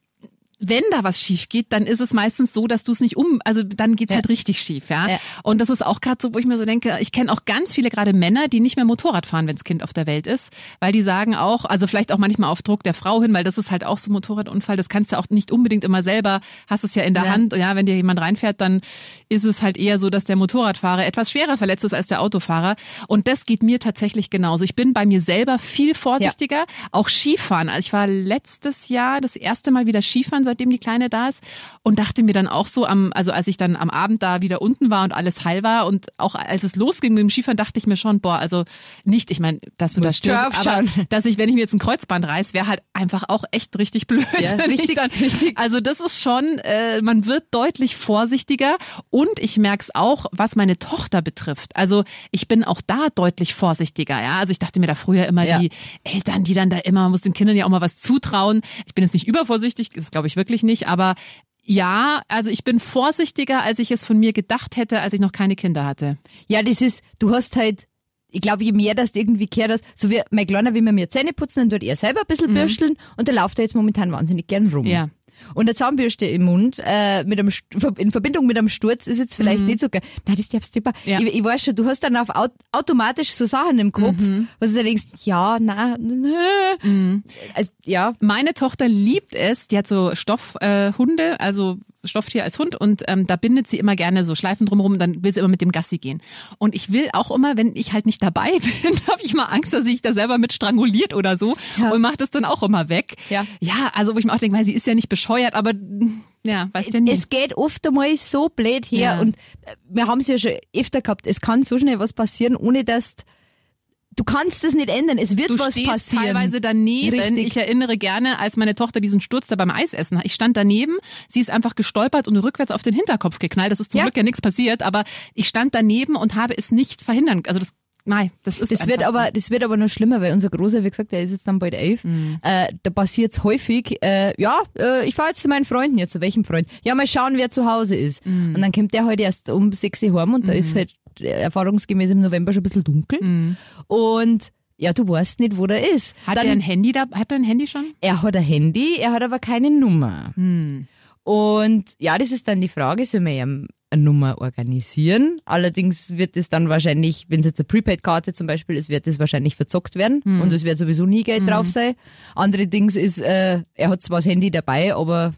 wenn 0.60 0.84
da 0.92 1.04
was 1.04 1.22
schief 1.22 1.50
geht, 1.50 1.68
dann 1.70 1.84
ist 1.86 2.02
es 2.02 2.14
meistens 2.14 2.52
so, 2.54 2.66
dass 2.68 2.84
du 2.84 2.92
es 2.92 3.00
nicht 3.00 3.16
um, 3.16 3.40
also 3.46 3.62
dann 3.64 3.96
geht's 3.96 4.12
Ja. 4.12 4.16
halt 4.16 4.30
richtig 4.30 4.60
schief, 4.60 4.90
ja. 4.90 5.08
Ja. 5.08 5.18
Und 5.44 5.60
das 5.62 5.70
ist 5.70 5.86
auch 5.86 6.02
gerade 6.02 6.18
so, 6.22 6.34
wo 6.34 6.40
ich 6.40 6.46
mir 6.48 6.58
so 6.58 6.66
denke, 6.66 6.98
ich 7.00 7.12
kenne 7.12 7.32
auch 7.32 7.46
ganz 7.46 7.76
viele 7.76 7.90
gerade 7.92 8.14
Männer, 8.14 8.48
die 8.48 8.60
nicht 8.60 8.76
mehr 8.76 8.86
Motorrad 8.86 9.26
fahren, 9.28 9.48
wenns 9.48 9.64
Kind 9.64 9.84
auf 9.84 9.94
der 9.94 10.08
Welt 10.08 10.26
ist, 10.26 10.50
weil 10.80 10.92
die 10.92 11.04
sagen 11.04 11.36
auch, 11.36 11.66
also 11.66 11.86
vielleicht 11.86 12.12
auch 12.12 12.18
manchmal 12.18 12.50
auf 12.50 12.64
Druck 12.64 12.82
der 12.82 12.96
Frau 12.96 13.22
hin, 13.22 13.34
weil 13.34 13.44
das 13.44 13.58
ist 13.60 13.70
halt 13.70 13.84
auch 13.86 14.00
so 14.00 14.10
ein 14.10 14.14
Motorradunfall, 14.14 14.76
das 14.78 14.90
kannst 14.90 15.12
du 15.12 15.20
auch 15.20 15.26
nicht 15.30 15.52
unbedingt 15.52 15.84
immer 15.84 16.02
selber, 16.02 16.42
hast 16.68 16.84
es 16.84 16.96
ja 16.96 17.04
in 17.04 17.14
der 17.14 17.26
Ja. 17.26 17.30
Hand, 17.32 17.56
ja, 17.56 17.76
wenn 17.76 17.86
dir 17.86 17.96
jemand 17.96 18.20
reinfährt, 18.20 18.60
dann 18.60 18.82
ist 19.30 19.46
es 19.46 19.62
halt 19.62 19.78
eher 19.78 20.00
so, 20.00 20.10
dass 20.10 20.24
der 20.24 20.36
Motorradfahrer 20.38 21.06
etwas 21.06 21.30
schwerer 21.32 21.58
verletzt 21.58 21.84
ist 21.84 21.94
als 21.94 22.08
der 22.08 22.22
Autofahrer 22.22 22.76
und 23.08 23.28
das 23.28 23.46
geht 23.46 23.62
mir 23.62 23.80
tatsächlich 23.80 24.32
genauso. 24.32 24.64
Ich 24.64 24.76
bin 24.76 24.94
bei 24.94 25.06
mir 25.06 25.22
selber 25.22 25.60
viel 25.60 25.94
vorsichtiger, 25.94 26.66
auch 26.92 27.10
Skifahren. 27.10 27.70
Also 27.70 27.86
ich 27.88 27.94
war 27.94 28.08
letztes 28.08 28.90
Jahr 28.90 29.22
das 29.22 29.36
erste 29.36 29.70
Mal 29.72 29.86
wieder 29.86 30.02
Skifahren, 30.02 30.47
seitdem 30.48 30.70
die 30.70 30.77
Kleine 30.80 31.10
da 31.10 31.27
ist 31.30 31.44
und 31.84 32.00
dachte 32.00 32.24
mir 32.24 32.34
dann 32.34 32.48
auch 32.48 32.68
so 32.68 32.86
am, 32.86 33.12
also 33.13 33.32
als 33.32 33.48
ich 33.48 33.58
dann 33.58 33.75
am 33.75 33.89
Abend 33.89 34.24
da 34.24 34.42
wieder 34.42 34.62
unten 34.62 34.89
war 34.89 35.04
und 35.04 35.12
alles 35.12 35.44
heil 35.46 35.62
war 35.63 35.86
und 35.86 36.08
auch 36.18 36.36
als 36.36 36.63
es 36.63 36.75
losging 36.75 37.13
mit 37.13 37.22
dem 37.22 37.30
Skifahren, 37.30 37.58
dachte 37.58 37.77
ich 37.77 37.88
mir 37.88 37.98
schon, 37.98 38.20
boah, 38.22 38.38
also 38.39 38.63
nicht, 39.04 39.30
ich 39.32 39.39
meine, 39.39 39.60
dass 39.77 39.94
du 39.94 40.01
das 40.01 40.16
Musst 40.16 40.25
du 40.25 40.30
stirbst, 40.32 40.68
aber 40.68 40.84
dass 41.10 41.25
ich, 41.25 41.38
wenn 41.38 41.50
ich 41.50 41.56
mir 41.56 41.62
jetzt 41.62 41.74
ein 41.74 41.80
Kreuzband 41.80 42.25
reiß, 42.25 42.54
wäre 42.54 42.68
halt 42.68 42.82
einfach 42.94 43.25
auch 43.27 43.44
echt 43.51 43.77
richtig 43.77 44.08
blöd. 44.08 44.25
Ja, 44.39 44.51
richtig, 44.66 44.96
dann, 44.96 45.12
Also 45.56 45.80
das 45.82 46.00
ist 46.00 46.22
schon, 46.22 46.44
äh, 46.63 47.01
man 47.01 47.25
wird 47.25 47.46
deutlich 47.51 47.96
vorsichtiger 47.98 48.77
und 49.10 49.39
ich 49.39 49.58
merke 49.58 49.84
es 49.84 49.94
auch, 49.94 50.27
was 50.32 50.56
meine 50.56 50.77
Tochter 50.77 51.22
betrifft. 51.22 51.75
Also 51.75 52.04
ich 52.32 52.48
bin 52.48 52.63
auch 52.63 52.82
da 52.88 53.08
deutlich 53.13 53.54
vorsichtiger. 53.54 54.22
Ja, 54.22 54.39
also 54.39 54.51
ich 54.51 54.60
dachte 54.60 54.80
mir 54.80 54.88
da 54.88 54.96
früher 54.96 55.25
immer 55.25 55.46
Ja. 55.46 55.60
die 55.60 55.70
Eltern, 56.04 56.44
die 56.46 56.54
dann 56.54 56.70
da 56.70 56.77
immer, 56.77 57.01
man 57.01 57.12
muss 57.12 57.22
den 57.22 57.34
Kindern 57.34 57.56
ja 57.58 57.66
auch 57.66 57.70
mal 57.70 57.82
was 57.82 58.00
zutrauen. 58.00 58.62
Ich 58.86 58.96
bin 58.96 59.04
jetzt 59.04 59.13
nicht 59.13 59.27
übervorsichtig, 59.27 59.89
das 59.89 60.12
glaube 60.12 60.27
ich 60.27 60.36
wirklich 60.38 60.63
nicht, 60.63 60.88
aber 60.88 61.15
ja, 61.70 62.22
also 62.29 62.50
ich 62.50 62.63
bin 62.63 62.79
vorsichtiger, 62.79 63.62
als 63.62 63.79
ich 63.79 63.91
es 63.91 64.06
von 64.06 64.17
mir 64.17 64.32
gedacht 64.32 64.77
hätte, 64.77 65.01
als 65.01 65.12
ich 65.13 65.20
noch 65.20 65.34
keine 65.34 65.58
Kinder 65.58 65.86
hatte. 65.86 66.17
Ja, 66.48 66.63
das 66.63 66.82
ist, 66.82 67.01
du 67.20 67.32
hast 67.32 67.58
halt, 67.58 67.88
ich 68.29 68.39
glaube, 68.39 68.63
je 68.63 68.72
mehr 68.72 68.96
das 68.96 69.13
irgendwie 69.13 69.48
gehört 69.48 69.72
hast, 69.72 69.84
so 69.94 70.10
wie 70.10 70.22
mein 70.32 70.48
Kleiner, 70.48 70.74
wenn 70.74 70.86
wir 70.86 70.94
mir 70.94 71.10
Zähne 71.10 71.34
putzen, 71.34 71.67
dann 71.67 71.70
tut 71.70 71.84
er 71.86 71.98
selber 71.98 72.22
ein 72.22 72.27
bisschen 72.27 72.53
bürsteln 72.53 72.96
und 73.17 73.27
da 73.27 73.34
läuft 73.34 73.60
er 73.60 73.65
jetzt 73.65 73.75
momentan 73.75 74.13
wahnsinnig 74.13 74.48
gern 74.48 74.67
rum. 74.70 74.86
Mhm. 74.86 74.91
Ja. 74.91 75.10
Und 75.53 75.67
eine 75.67 75.75
Zahnbürste 75.75 76.25
im 76.25 76.44
Mund, 76.44 76.82
äh, 76.86 77.24
mit 77.24 77.39
einem, 77.39 77.51
in 77.98 78.12
Verbindung 78.12 78.46
mit 78.46 78.58
einem 78.58 78.70
Sturz 78.70 79.08
ist 79.08 79.17
jetzt 79.17 79.36
vielleicht 79.36 79.62
nicht 79.62 79.79
so 79.79 79.89
geil. 79.89 80.01
Nein, 80.25 80.36
das 80.38 80.50
darfst 80.50 80.75
du. 80.75 80.79
Mhm. 80.79 80.86
Ja. 81.06 81.20
Ich, 81.20 81.36
ich 81.36 81.44
weiß 81.44 81.63
schon, 81.63 81.75
du 81.75 81.86
hast 81.86 82.03
dann 82.03 82.15
auf 82.15 82.29
aut 82.36 82.51
automatisch 82.72 83.32
so 83.32 83.46
Sachen 83.46 83.79
im 83.79 83.91
Kopf, 83.91 84.17
Mhm. 84.20 84.48
wo 84.60 84.65
du 84.65 84.74
dann 84.74 84.86
denkst, 84.86 85.03
ja, 85.24 85.58
na, 85.60 85.96
na. 86.00 87.22
Also, 87.53 87.72
ja. 87.86 88.13
Meine 88.20 88.53
Tochter 88.53 88.88
liebt 88.88 89.34
es, 89.34 89.67
die 89.67 89.77
hat 89.77 89.88
so 89.88 90.13
Stoffhunde, 90.15 91.24
äh, 91.32 91.36
also 91.39 91.77
Stofftier 92.08 92.44
als 92.44 92.58
Hund 92.60 92.76
und 92.76 93.04
ähm, 93.08 93.26
da 93.28 93.36
bindet 93.36 93.68
sie 93.68 93.78
immer 93.78 93.96
gerne 93.96 94.24
so 94.26 94.36
Schleifen 94.36 94.66
drumherum, 94.66 94.98
dann 95.00 95.24
will 95.24 95.34
sie 95.34 95.40
immer 95.40 95.50
mit 95.50 95.62
dem 95.62 95.72
Gassi 95.72 95.98
gehen. 95.98 96.22
Und 96.58 96.76
ich 96.76 96.92
will 96.92 97.10
auch 97.14 97.32
immer, 97.32 97.58
wenn 97.58 97.76
ich 97.76 97.94
halt 97.94 98.06
nicht 98.06 98.22
dabei 98.24 98.52
bin, 98.84 98.96
habe 99.08 99.22
ich 99.24 99.34
mal 99.34 99.46
Angst, 99.46 99.74
dass 99.74 99.86
ich 99.88 100.02
da 100.02 100.14
selber 100.14 100.38
mit 100.38 100.54
stranguliert 100.54 101.14
oder 101.14 101.38
so 101.38 101.56
Ja. 101.78 101.92
und 101.92 102.02
mache 102.02 102.18
das 102.18 102.30
dann 102.32 102.46
auch 102.46 102.64
immer 102.64 102.90
weg. 102.90 103.16
Ja. 103.30 103.46
ja, 103.60 103.92
also 103.94 104.16
wo 104.16 104.20
ich 104.20 104.26
mir 104.26 104.34
auch 104.34 104.40
denke, 104.40 104.58
weil 104.58 104.66
sie 104.66 104.74
ist 104.74 104.88
ja 104.88 104.96
nicht 104.96 105.10
bescheuert, 105.10 105.54
aber 105.54 105.74
ja, 106.44 106.70
weißt 106.74 106.94
du 106.94 107.02
nie. 107.02 107.12
Es 107.12 107.30
geht 107.30 107.56
oft 107.58 107.86
einmal 107.88 108.16
so 108.18 108.50
blöd 108.50 108.86
her 108.86 109.00
Ja. 109.16 109.20
und 109.20 109.36
äh, 109.66 109.76
wir 109.90 110.08
haben 110.08 110.20
es 110.20 110.28
ja 110.28 110.38
schon 110.38 110.54
öfter 110.76 111.02
gehabt, 111.02 111.28
es 111.28 111.42
kann 111.42 111.64
so 111.64 111.78
schnell 111.78 112.00
was 112.00 112.14
passieren, 112.14 112.56
ohne 112.56 112.84
dass 112.84 113.16
du 113.18 113.24
kannst 114.24 114.63
das 114.63 114.74
nicht 114.74 114.89
ändern, 114.89 115.17
es 115.17 115.38
wird 115.38 115.50
Du 115.51 115.59
was 115.59 115.74
stehst 115.74 115.88
passieren. 115.89 116.25
teilweise 116.25 116.59
daneben. 116.62 117.19
Richtig. 117.19 117.47
Ich 117.47 117.57
erinnere 117.57 117.97
gerne, 117.97 118.39
als 118.39 118.57
meine 118.57 118.75
Tochter 118.75 119.00
diesen 119.00 119.19
Sturz 119.19 119.47
da 119.47 119.55
beim 119.55 119.71
Eisessen 119.71 120.17
hat. 120.17 120.25
Ich 120.25 120.33
stand 120.33 120.57
daneben, 120.57 120.97
sie 121.29 121.39
ist 121.39 121.50
einfach 121.50 121.75
gestolpert 121.75 122.27
und 122.27 122.38
rückwärts 122.38 122.71
auf 122.71 122.81
den 122.83 122.93
Hinterkopf 122.93 123.39
geknallt. 123.39 123.71
Das 123.71 123.79
ist 123.79 123.91
zum 123.91 124.00
Ja. 124.00 124.05
Glück 124.05 124.17
ja 124.17 124.24
nichts 124.24 124.41
passiert, 124.41 124.81
aber 124.81 125.03
ich 125.33 125.47
stand 125.47 125.75
daneben 125.75 126.15
und 126.15 126.36
habe 126.36 126.57
es 126.57 126.71
nicht 126.71 127.01
verhindern. 127.01 127.43
Also 127.47 127.59
das, 127.59 127.69
nein, 128.05 128.31
das 128.43 128.57
ist 128.57 128.71
Das 128.71 128.88
wird 128.88 129.00
einfach 129.03 129.21
aber, 129.21 129.31
das 129.31 129.51
wird 129.51 129.63
aber 129.63 129.77
noch 129.77 129.89
schlimmer, 129.89 130.19
weil 130.21 130.33
unser 130.33 130.50
Großer, 130.50 130.83
wie 130.83 130.89
gesagt, 130.89 131.12
der 131.12 131.21
ist 131.21 131.31
jetzt 131.31 131.47
dann 131.47 131.59
bald 131.59 131.74
elf. 131.75 132.03
Mhm. 132.03 132.39
Äh, 132.41 132.67
da 132.83 132.89
passiert's 132.89 133.43
häufig, 133.43 133.97
äh, 134.01 134.33
ja, 134.41 134.62
äh, 134.79 135.05
ich 135.07 135.13
fahre 135.15 135.29
jetzt 135.29 135.41
zu 135.41 135.47
meinen 135.47 135.65
Freunden, 135.65 135.97
ja, 135.97 136.07
zu 136.07 136.21
welchem 136.21 136.43
Freund? 136.43 136.67
Ja, 136.83 136.95
mal 136.95 137.05
schauen, 137.07 137.38
wer 137.38 137.50
zu 137.51 137.65
Hause 137.71 137.95
ist. 137.95 138.25
Mhm. 138.25 138.55
Und 138.55 138.62
dann 138.62 138.71
kommt 138.71 138.93
der 138.93 139.05
heute 139.05 139.24
erst 139.24 139.50
um 139.50 139.71
sechs 139.74 140.01
Uhr 140.03 140.19
heim 140.21 140.33
und 140.33 140.47
da 140.47 140.53
ist 140.53 140.75
halt 140.75 140.93
erfahrungsgemäß 141.21 142.12
im 142.12 142.21
November 142.21 142.53
schon 142.53 142.62
ein 142.62 142.63
bisschen 142.63 142.83
dunkel. 142.83 143.19
Mhm. 143.21 143.57
Und 143.88 144.51
ja, 144.77 144.93
du 144.93 145.07
weißt 145.07 145.39
nicht, 145.39 145.57
wo 145.57 145.65
der 145.65 145.91
ist. 145.91 146.15
Hat 146.25 146.38
dann, 146.38 146.45
er 146.45 146.51
ein 146.51 146.62
Handy 146.62 146.91
da? 146.91 147.05
Hat 147.12 147.31
er 147.31 147.38
ein 147.38 147.43
Handy 147.43 147.67
schon? 147.67 147.93
er 148.00 148.21
hat 148.21 148.36
ein 148.36 148.43
Handy, 148.43 148.97
er 149.00 149.12
hat 149.12 149.24
aber 149.24 149.39
keine 149.39 149.71
Nummer. 149.71 150.33
Hm. 150.36 150.88
Und 151.24 151.86
ja, 152.00 152.17
das 152.17 152.31
ist 152.31 152.47
dann 152.47 152.62
die 152.62 152.67
Frage, 152.67 153.05
soll 153.05 153.21
man 153.21 153.33
ihm 153.33 153.67
eine 153.89 154.03
Nummer 154.03 154.39
organisieren? 154.39 155.41
Allerdings 155.45 156.17
wird 156.17 156.38
es 156.38 156.50
dann 156.50 156.69
wahrscheinlich, 156.69 157.25
wenn 157.27 157.39
es 157.39 157.47
jetzt 157.47 157.59
eine 157.59 157.65
Prepaid-Karte 157.65 158.33
zum 158.33 158.47
Beispiel 158.47 158.75
ist, 158.75 158.89
wird 158.89 159.07
es 159.07 159.19
wahrscheinlich 159.19 159.55
verzockt 159.55 159.95
werden 159.95 160.21
und 160.21 160.53
es 160.53 160.63
wird 160.63 160.77
sowieso 160.77 161.05
nie 161.05 161.24
Geld 161.24 161.47
drauf 161.47 161.67
sein. 161.67 161.95
Andere 162.36 162.67
Dings 162.67 162.95
ist, 162.95 163.19
äh, 163.19 163.62
er 163.74 163.89
hat 163.89 164.03
zwar 164.03 164.19
das 164.19 164.25
Handy 164.25 164.51
dabei, 164.51 164.93
aber 164.93 165.33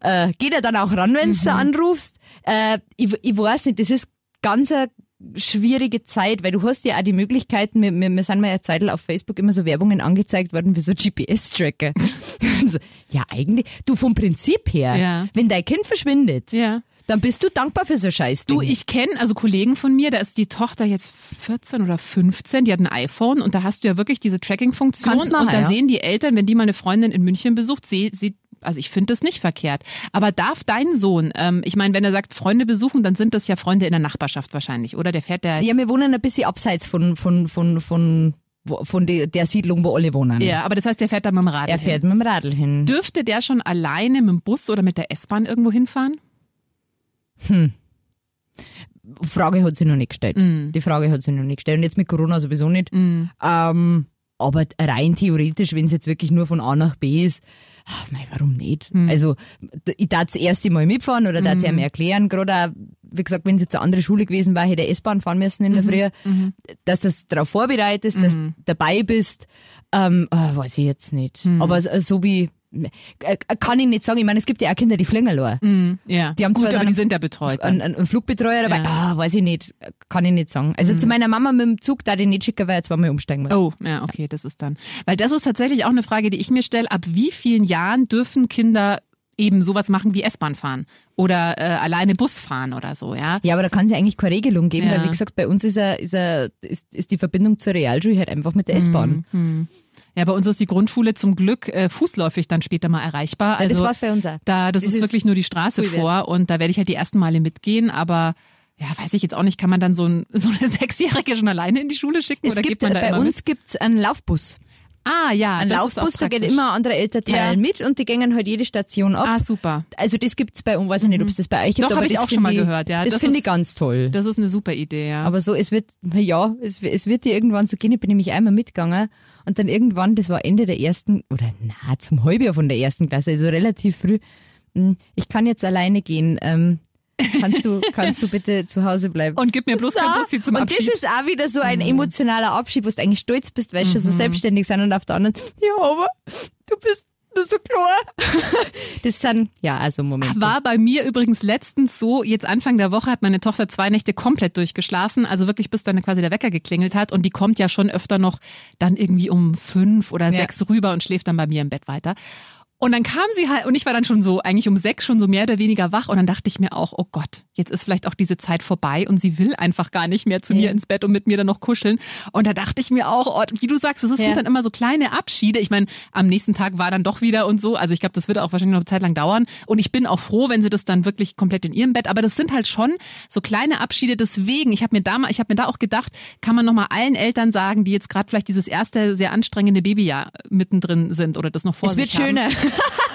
äh, 0.00 0.32
geht 0.38 0.52
er 0.52 0.62
dann 0.62 0.76
auch 0.76 0.92
ran, 0.92 1.14
wenn 1.14 1.32
du 1.32 1.52
anrufst. 1.52 2.16
Äh, 2.42 2.78
ich, 2.96 3.14
ich 3.22 3.36
weiß 3.36 3.66
nicht, 3.66 3.78
das 3.78 3.90
ist 3.90 4.08
ganz 4.42 4.70
eine 4.72 4.90
schwierige 5.34 6.04
Zeit, 6.04 6.42
weil 6.42 6.52
du 6.52 6.62
hast 6.62 6.84
ja 6.84 6.98
auch 6.98 7.02
die 7.02 7.12
Möglichkeiten, 7.12 7.82
wir, 7.82 7.92
wir, 7.92 8.10
wir 8.10 8.22
sind 8.22 8.40
mal 8.40 8.48
eine 8.48 8.60
Zeit 8.60 8.86
auf 8.88 9.00
Facebook 9.00 9.38
immer 9.38 9.52
so 9.52 9.64
Werbungen 9.64 10.00
angezeigt 10.00 10.52
worden 10.52 10.74
für 10.74 10.82
so 10.82 10.92
GPS-Tracker. 10.92 11.92
ja, 13.10 13.22
eigentlich, 13.30 13.66
du 13.86 13.96
vom 13.96 14.14
Prinzip 14.14 14.72
her, 14.72 14.96
Ja. 14.96 15.28
wenn 15.34 15.48
dein 15.48 15.64
Kind 15.64 15.86
verschwindet, 15.86 16.52
Ja. 16.52 16.82
dann 17.06 17.20
bist 17.20 17.42
du 17.42 17.48
dankbar 17.50 17.86
für 17.86 17.96
so 17.96 18.10
Scheiß. 18.10 18.44
Du, 18.44 18.60
ich 18.60 18.86
kenne 18.86 19.18
also 19.18 19.34
Kollegen 19.34 19.74
von 19.76 19.94
mir, 19.96 20.10
da 20.10 20.18
ist 20.18 20.36
die 20.38 20.46
Tochter 20.46 20.84
jetzt 20.84 21.12
14 21.40 21.82
oder 21.82 21.98
15, 21.98 22.64
die 22.66 22.72
hat 22.72 22.80
ein 22.80 22.86
iPhone 22.86 23.40
und 23.40 23.54
da 23.54 23.62
hast 23.62 23.84
du 23.84 23.88
ja 23.88 23.96
wirklich 23.96 24.20
diese 24.20 24.38
Tracking-Funktion 24.38 25.14
und 25.14 25.32
da 25.32 25.60
ja. 25.60 25.68
sehen 25.68 25.88
die 25.88 26.00
Eltern, 26.00 26.36
wenn 26.36 26.46
die 26.46 26.54
mal 26.54 26.64
eine 26.64 26.74
Freundin 26.74 27.10
in 27.10 27.22
München 27.22 27.54
besucht, 27.54 27.86
sie, 27.86 28.10
sie 28.12 28.36
also 28.60 28.78
ich 28.80 28.90
finde 28.90 29.12
das 29.12 29.22
nicht 29.22 29.40
verkehrt. 29.40 29.82
Aber 30.12 30.32
darf 30.32 30.64
dein 30.64 30.96
Sohn, 30.96 31.32
ähm, 31.36 31.62
ich 31.64 31.76
meine, 31.76 31.94
wenn 31.94 32.04
er 32.04 32.12
sagt, 32.12 32.34
Freunde 32.34 32.66
besuchen, 32.66 33.02
dann 33.02 33.14
sind 33.14 33.34
das 33.34 33.48
ja 33.48 33.56
Freunde 33.56 33.86
in 33.86 33.92
der 33.92 34.00
Nachbarschaft 34.00 34.52
wahrscheinlich, 34.54 34.96
oder? 34.96 35.12
Der 35.12 35.22
fährt 35.22 35.44
der 35.44 35.62
Ja, 35.62 35.76
wir 35.76 35.88
wohnen 35.88 36.12
ein 36.14 36.20
bisschen 36.20 36.44
abseits 36.44 36.86
von, 36.86 37.16
von, 37.16 37.48
von, 37.48 37.80
von, 37.80 38.34
von 38.82 39.06
der, 39.06 39.46
Siedlung, 39.46 39.84
wo 39.84 39.94
alle 39.94 40.12
wohnen. 40.14 40.40
ja, 40.40 40.62
aber 40.64 40.74
das 40.74 40.86
heißt, 40.86 41.00
der 41.00 41.08
fährt 41.08 41.24
da 41.26 41.30
mit 41.30 41.42
dem 41.42 41.48
Rad 41.48 41.68
Er 41.68 41.78
hin. 41.78 41.84
fährt 41.88 42.02
mit 42.02 42.12
dem 42.12 42.22
Radl 42.22 42.52
hin. 42.52 42.86
Dürfte 42.86 43.22
der 43.24 43.40
schon 43.42 43.60
alleine 43.62 44.20
mit 44.22 44.30
dem 44.30 44.40
Bus 44.40 44.68
oder 44.70 44.82
mit 44.82 44.98
der 44.98 45.12
S-Bahn 45.12 45.46
irgendwo 45.46 45.70
hinfahren? 45.70 46.16
Frage 49.22 49.62
hat 49.62 49.76
sie 49.76 49.84
noch 49.84 49.96
nicht 49.96 50.10
gestellt. 50.10 50.36
Mm. 50.36 50.72
Die 50.72 50.80
Frage 50.80 51.10
hat 51.10 51.22
sie 51.22 51.30
noch 51.32 51.44
nicht 51.44 51.58
gestellt. 51.58 51.78
Und 51.78 51.84
jetzt 51.84 51.96
mit 51.96 52.08
Corona 52.08 52.40
sowieso 52.40 52.68
nicht. 52.68 52.90
Ähm, 52.92 54.06
aber 54.38 54.64
rein 54.80 55.14
theoretisch, 55.16 55.72
wenn 55.74 55.86
es 55.86 55.92
jetzt 55.92 56.06
wirklich 56.06 56.30
nur 56.30 56.46
von 56.46 56.60
A 56.60 56.74
nach 56.76 56.96
B 56.96 57.24
ist, 57.24 57.42
ach, 57.86 58.10
mei, 58.10 58.26
warum 58.30 58.56
nicht? 58.56 58.92
Mm. 58.94 59.08
Also, 59.08 59.36
ich 59.96 60.08
darf 60.08 60.26
das 60.26 60.36
erste 60.36 60.70
Mal 60.70 60.86
mitfahren 60.86 61.26
oder 61.26 61.40
darf 61.40 61.58
es 61.58 61.64
ihm 61.64 61.78
erklären, 61.78 62.28
gerade 62.28 62.54
auch, 62.54 62.68
wie 63.02 63.22
gesagt, 63.22 63.46
wenn 63.46 63.56
es 63.56 63.62
jetzt 63.62 63.74
eine 63.74 63.82
andere 63.82 64.02
Schule 64.02 64.26
gewesen 64.26 64.54
wäre, 64.54 64.66
hätte 64.66 64.82
er 64.82 64.90
S-Bahn 64.90 65.20
fahren 65.20 65.38
müssen 65.38 65.64
in 65.64 65.72
der 65.72 65.82
Mhm. 65.82 65.88
Früh, 65.88 66.10
dass 66.84 67.00
du 67.00 67.08
es 67.08 67.26
darauf 67.26 67.48
vorbereitest, 67.48 68.22
dass 68.22 68.34
du 68.34 68.54
dabei 68.64 69.02
bist, 69.02 69.46
ähm, 69.92 70.26
ah, 70.30 70.54
weiß 70.54 70.78
ich 70.78 70.84
jetzt 70.84 71.12
nicht. 71.12 71.44
Mhm. 71.44 71.62
Aber 71.62 71.80
so, 71.80 72.22
wie, 72.22 72.50
kann 73.60 73.78
ich 73.80 73.86
nicht 73.86 74.02
sagen. 74.04 74.18
Ich 74.18 74.24
meine, 74.24 74.38
es 74.38 74.46
gibt 74.46 74.60
ja 74.62 74.70
auch 74.70 74.74
Kinder, 74.74 74.96
die 74.96 75.04
fliegen 75.04 75.28
allein. 75.28 75.98
Ja, 76.06 76.32
Die 76.34 76.44
haben 76.44 76.54
gut, 76.54 76.70
zwar 76.70 76.80
aber 76.80 76.88
die 76.88 76.94
sind 76.94 77.12
ja 77.12 77.18
betreut. 77.18 77.60
Ein, 77.62 77.78
Dann. 77.78 77.92
ein, 77.94 78.00
ein 78.00 78.06
Flugbetreuer 78.06 78.62
dabei, 78.62 78.76
Ja. 78.76 78.82
Mhm. 78.82 78.86
ah, 78.88 79.16
weiß 79.16 79.34
ich 79.34 79.42
nicht, 79.42 79.74
kann 80.08 80.24
ich 80.24 80.32
nicht 80.32 80.50
sagen. 80.50 80.74
Also 80.76 80.94
zu 80.94 81.06
meiner 81.06 81.28
Mama 81.28 81.52
mit 81.52 81.66
dem 81.66 81.80
Zug, 81.80 82.04
da 82.04 82.14
ich 82.14 82.26
nicht 82.26 82.44
schicken, 82.44 82.68
weil 82.68 82.78
ich 82.80 82.84
zweimal 82.84 83.10
umsteigen 83.10 83.44
muss. 83.44 83.52
Oh, 83.54 83.72
ja, 83.82 84.02
okay, 84.02 84.28
das 84.28 84.44
ist 84.44 84.62
dann. 84.62 84.76
Weil 85.04 85.16
das 85.16 85.32
ist 85.32 85.42
tatsächlich 85.42 85.84
auch 85.84 85.90
eine 85.90 86.02
Frage, 86.02 86.30
die 86.30 86.38
ich 86.38 86.50
mir 86.50 86.62
stelle. 86.62 86.90
Ab 86.90 87.04
wie 87.08 87.30
vielen 87.30 87.64
Jahren 87.64 88.08
dürfen 88.08 88.48
Kinder 88.48 89.00
eben 89.38 89.60
sowas 89.60 89.90
machen 89.90 90.14
wie 90.14 90.22
S-Bahn 90.22 90.54
fahren 90.54 90.86
oder 91.14 91.56
äh, 91.58 91.62
alleine 91.64 92.14
Bus 92.14 92.40
fahren 92.40 92.72
oder 92.72 92.94
so, 92.94 93.14
ja? 93.14 93.38
Ja, 93.42 93.52
aber 93.54 93.62
da 93.62 93.68
kann 93.68 93.84
es 93.84 93.92
ja 93.92 93.98
eigentlich 93.98 94.16
keine 94.16 94.34
Regelung 94.34 94.70
geben, 94.70 94.86
Ja. 94.86 94.94
weil 94.96 95.04
wie 95.04 95.08
gesagt, 95.10 95.34
bei 95.36 95.46
uns 95.46 95.62
ist, 95.62 95.76
er, 95.76 96.00
ist, 96.00 96.14
er, 96.14 96.48
ist, 96.62 96.86
ist 96.94 97.10
die 97.10 97.18
Verbindung 97.18 97.58
zur 97.58 97.74
Realschule 97.74 98.16
halt 98.18 98.30
einfach 98.30 98.54
mit 98.54 98.68
der 98.68 98.76
S-Bahn. 98.76 99.26
Ja, 100.16 100.24
bei 100.24 100.32
uns 100.32 100.46
ist 100.46 100.58
die 100.60 100.66
Grundschule 100.66 101.14
zum 101.14 101.36
Glück 101.36 101.68
äh, 101.68 101.88
fußläufig 101.88 102.48
dann 102.48 102.62
später 102.62 102.88
mal 102.88 103.02
erreichbar. 103.02 103.60
Ja, 103.60 103.68
das 103.68 103.78
Also 103.78 103.84
war's 103.84 103.98
bei 103.98 104.10
uns 104.10 104.24
auch. 104.24 104.38
Da, 104.44 104.72
das, 104.72 104.82
Das 104.82 104.90
ist 104.90 104.96
ist 104.96 105.02
wirklich 105.02 105.24
nur 105.24 105.34
die 105.34 105.44
Straße 105.44 105.82
cool 105.82 105.88
vor 105.88 106.28
und 106.28 106.48
da 106.48 106.58
werde 106.58 106.70
ich 106.70 106.78
halt 106.78 106.88
die 106.88 106.94
ersten 106.94 107.18
Male 107.18 107.40
mitgehen, 107.40 107.90
aber 107.90 108.34
ja, 108.78 108.86
weiß 108.98 109.12
ich 109.14 109.22
jetzt 109.22 109.34
auch 109.34 109.42
nicht, 109.42 109.58
kann 109.58 109.70
man 109.70 109.80
dann 109.80 109.94
so, 109.94 110.06
ein, 110.06 110.26
so 110.32 110.48
eine 110.48 110.68
Sechsjährige 110.70 111.36
schon 111.36 111.48
alleine 111.48 111.80
in 111.80 111.88
die 111.88 111.96
Schule 111.96 112.22
schicken 112.22 112.46
Es 112.46 112.52
oder 112.54 112.62
gibt, 112.62 112.80
geht 112.80 112.82
man 112.82 112.94
da 113.00 113.10
bei 113.10 113.18
uns 113.18 113.44
gibt's 113.44 113.76
einen 113.76 113.98
Laufbus. 113.98 114.58
Ah 115.08 115.32
ja, 115.32 115.58
Ein 115.58 115.68
Laufbus, 115.68 116.14
da 116.14 116.26
geht 116.26 116.42
immer 116.42 116.70
ein 116.70 116.76
anderer 116.78 116.94
Elternteil 116.94 117.54
Ja. 117.54 117.56
mit 117.56 117.80
und 117.80 117.98
die 118.00 118.04
gehen 118.04 118.34
halt 118.34 118.48
jede 118.48 118.64
Station 118.64 119.14
ab. 119.14 119.26
Ah, 119.28 119.38
super. 119.38 119.84
Also 119.96 120.16
das 120.16 120.34
gibt's 120.34 120.64
bei 120.64 120.76
uns, 120.76 120.88
weiß 120.88 121.04
ich 121.04 121.08
nicht, 121.08 121.22
ob 121.22 121.28
es 121.28 121.36
das 121.36 121.46
bei 121.46 121.60
euch 121.68 121.76
gibt. 121.76 121.84
Doch, 121.84 121.92
aber 121.92 122.00
hab 122.00 122.06
ich 122.06 122.14
das 122.14 122.24
auch 122.24 122.28
schon 122.28 122.42
mal 122.42 122.52
ich- 122.52 122.58
gehört, 122.58 122.88
ja. 122.88 123.04
Das, 123.04 123.12
Das 123.14 123.20
finde 123.22 123.38
ich 123.38 123.44
ganz 123.44 123.76
toll. 123.76 124.10
Das 124.10 124.26
ist 124.26 124.36
eine 124.38 124.48
super 124.48 124.72
Idee, 124.72 125.10
ja. 125.10 125.22
Aber 125.22 125.38
so, 125.40 125.54
es 125.54 125.70
wird, 125.70 125.84
ja, 126.14 126.56
es, 126.60 126.82
es 126.82 127.06
wird 127.06 127.24
dir 127.24 127.34
irgendwann 127.34 127.68
so 127.68 127.76
gehen. 127.76 127.92
Ich 127.92 128.00
bin 128.00 128.08
nämlich 128.08 128.32
einmal 128.32 128.52
mitgegangen 128.52 129.08
und 129.44 129.58
dann 129.60 129.68
irgendwann, 129.68 130.16
das 130.16 130.28
war 130.28 130.44
Ende 130.44 130.66
der 130.66 130.80
ersten, 130.80 131.22
oder 131.30 131.52
na, 131.62 131.96
zum 131.98 132.24
Halbjahr 132.24 132.54
von 132.54 132.68
der 132.68 132.78
ersten 132.78 133.08
Klasse, 133.08 133.30
also 133.30 133.44
relativ 133.46 133.96
früh. 133.98 134.18
hm, 134.74 134.96
Ich 135.14 135.28
kann 135.28 135.46
jetzt 135.46 135.64
alleine 135.64 136.02
gehen. 136.02 136.36
Ähm, 136.42 136.80
kannst 137.40 137.64
du, 137.64 137.80
kannst 137.92 138.22
du 138.22 138.28
bitte 138.28 138.66
zu 138.66 138.84
Hause 138.84 139.10
bleiben? 139.10 139.36
und 139.38 139.52
gib 139.52 139.66
mir 139.66 139.76
bloß 139.76 139.94
kein 139.94 140.20
Bussi 140.22 140.40
zum 140.40 140.54
und 140.56 140.62
Abschied. 140.62 140.82
Mhm. 140.82 140.86
das 140.86 140.94
ist 140.96 141.08
auch 141.08 141.26
wieder 141.26 141.48
so 141.48 141.60
ein 141.60 141.80
emotionaler 141.80 142.52
Abschied, 142.52 142.84
wo 142.84 142.90
du 142.90 143.02
eigentlich 143.02 143.20
stolz 143.20 143.50
bist, 143.50 143.72
weil 143.72 143.84
du 143.84 143.90
schon 143.92 144.00
so 144.00 144.10
selbstständig 144.10 144.66
sind 144.66 144.80
und 144.80 144.92
auf 144.92 145.04
der 145.04 145.16
anderen, 145.16 145.34
ja, 145.60 145.70
aber 145.82 146.08
du 146.68 146.76
bist 146.76 147.04
nur 147.34 147.44
so 147.44 147.56
klar. 147.58 147.90
das 149.02 149.20
sind, 149.20 149.50
ja, 149.60 149.76
also 149.76 150.02
Momente. 150.02 150.40
War 150.40 150.62
bei 150.62 150.78
mir 150.78 151.04
übrigens 151.04 151.42
letztens 151.42 151.98
so, 151.98 152.22
jetzt 152.24 152.46
Anfang 152.46 152.78
der 152.78 152.90
Woche 152.92 153.10
hat 153.10 153.20
meine 153.20 153.40
Tochter 153.40 153.68
zwei 153.68 153.90
Nächte 153.90 154.14
komplett 154.14 154.56
durchgeschlafen, 154.56 155.26
also 155.26 155.46
wirklich 155.46 155.68
bis 155.70 155.82
dann 155.82 156.00
quasi 156.02 156.22
der 156.22 156.30
Wecker 156.30 156.50
geklingelt 156.50 156.94
hat 156.94 157.12
und 157.12 157.22
die 157.22 157.30
kommt 157.30 157.58
ja 157.58 157.68
schon 157.68 157.90
öfter 157.90 158.18
noch 158.18 158.38
dann 158.78 158.96
irgendwie 158.96 159.28
um 159.28 159.54
fünf 159.54 160.12
oder 160.12 160.26
Ja. 160.26 160.40
sechs 160.40 160.66
rüber 160.68 160.92
und 160.94 161.02
schläft 161.02 161.28
dann 161.28 161.36
bei 161.36 161.46
mir 161.46 161.60
im 161.60 161.68
Bett 161.68 161.86
weiter. 161.88 162.14
Und 162.86 162.92
dann 162.92 163.02
kam 163.02 163.24
sie 163.34 163.48
halt, 163.48 163.66
und 163.66 163.74
ich 163.74 163.84
war 163.84 163.92
dann 163.92 164.04
schon 164.04 164.22
so, 164.22 164.40
eigentlich 164.40 164.68
um 164.68 164.76
sechs 164.76 165.04
schon 165.04 165.18
so 165.18 165.26
mehr 165.26 165.42
oder 165.42 165.58
weniger 165.58 165.90
wach. 165.90 166.08
Und 166.08 166.16
dann 166.16 166.26
dachte 166.26 166.46
ich 166.48 166.60
mir 166.60 166.72
auch, 166.72 166.92
oh 166.96 167.04
Gott, 167.10 167.44
jetzt 167.54 167.70
ist 167.72 167.82
vielleicht 167.84 168.06
auch 168.06 168.14
diese 168.14 168.36
Zeit 168.36 168.62
vorbei 168.62 169.06
und 169.08 169.20
sie 169.20 169.38
will 169.38 169.54
einfach 169.56 169.90
gar 169.90 170.06
nicht 170.06 170.26
mehr 170.26 170.40
zu 170.40 170.54
mir 170.54 170.66
Ja. 170.66 170.70
ins 170.70 170.86
Bett 170.86 171.02
und 171.02 171.10
mit 171.10 171.26
mir 171.26 171.36
dann 171.36 171.46
noch 171.46 171.58
kuscheln. 171.60 171.98
Und 172.32 172.46
da 172.46 172.52
dachte 172.54 172.80
ich 172.80 172.90
mir 172.92 173.08
auch, 173.08 173.26
oh, 173.26 173.42
wie 173.60 173.66
du 173.66 173.78
sagst, 173.78 174.04
es 174.04 174.10
Ja. 174.10 174.16
sind 174.26 174.36
dann 174.36 174.46
immer 174.46 174.62
so 174.62 174.70
kleine 174.70 175.12
Abschiede. 175.12 175.58
Ich 175.58 175.68
meine, 175.70 175.86
am 176.12 176.28
nächsten 176.28 176.52
Tag 176.52 176.78
war 176.78 176.90
dann 176.92 177.02
doch 177.02 177.20
wieder 177.20 177.46
und 177.48 177.60
so. 177.60 177.74
Also 177.76 177.92
ich 177.92 177.98
glaube, 178.00 178.12
das 178.12 178.28
wird 178.28 178.38
auch 178.38 178.52
wahrscheinlich 178.52 178.72
noch 178.74 178.78
eine 178.80 178.84
Zeit 178.86 179.02
lang 179.02 179.14
dauern. 179.14 179.46
Und 179.66 179.80
ich 179.80 179.90
bin 179.90 180.06
auch 180.06 180.20
froh, 180.20 180.48
wenn 180.48 180.62
sie 180.62 180.70
das 180.70 180.84
dann 180.84 181.04
wirklich 181.04 181.34
komplett 181.36 181.64
in 181.64 181.72
ihrem 181.72 181.92
Bett. 181.92 182.06
Aber 182.06 182.22
das 182.22 182.36
sind 182.36 182.52
halt 182.52 182.68
schon 182.68 182.92
so 183.28 183.40
kleine 183.40 183.80
Abschiede. 183.80 184.16
Deswegen, 184.16 184.70
ich 184.70 184.82
habe 184.84 184.94
mir 184.94 185.02
da 185.02 185.18
mal, 185.18 185.30
ich 185.30 185.40
habe 185.40 185.52
mir 185.52 185.56
da 185.56 185.66
auch 185.66 185.78
gedacht, 185.80 186.12
kann 186.40 186.54
man 186.54 186.64
noch 186.64 186.72
mal 186.72 186.86
allen 186.90 187.16
Eltern 187.16 187.50
sagen, 187.50 187.84
die 187.84 187.90
jetzt 187.92 188.08
gerade 188.08 188.28
vielleicht 188.28 188.46
dieses 188.48 188.68
erste 188.68 189.16
sehr 189.16 189.32
anstrengende 189.32 189.82
Babyjahr 189.82 190.30
mittendrin 190.50 191.12
sind 191.14 191.36
oder 191.36 191.50
das 191.50 191.64
noch 191.64 191.74
vor 191.74 191.88
es 191.88 191.96
wird 191.96 192.10
sich 192.10 192.20
haben. 192.20 192.28
schöner. 192.28 192.48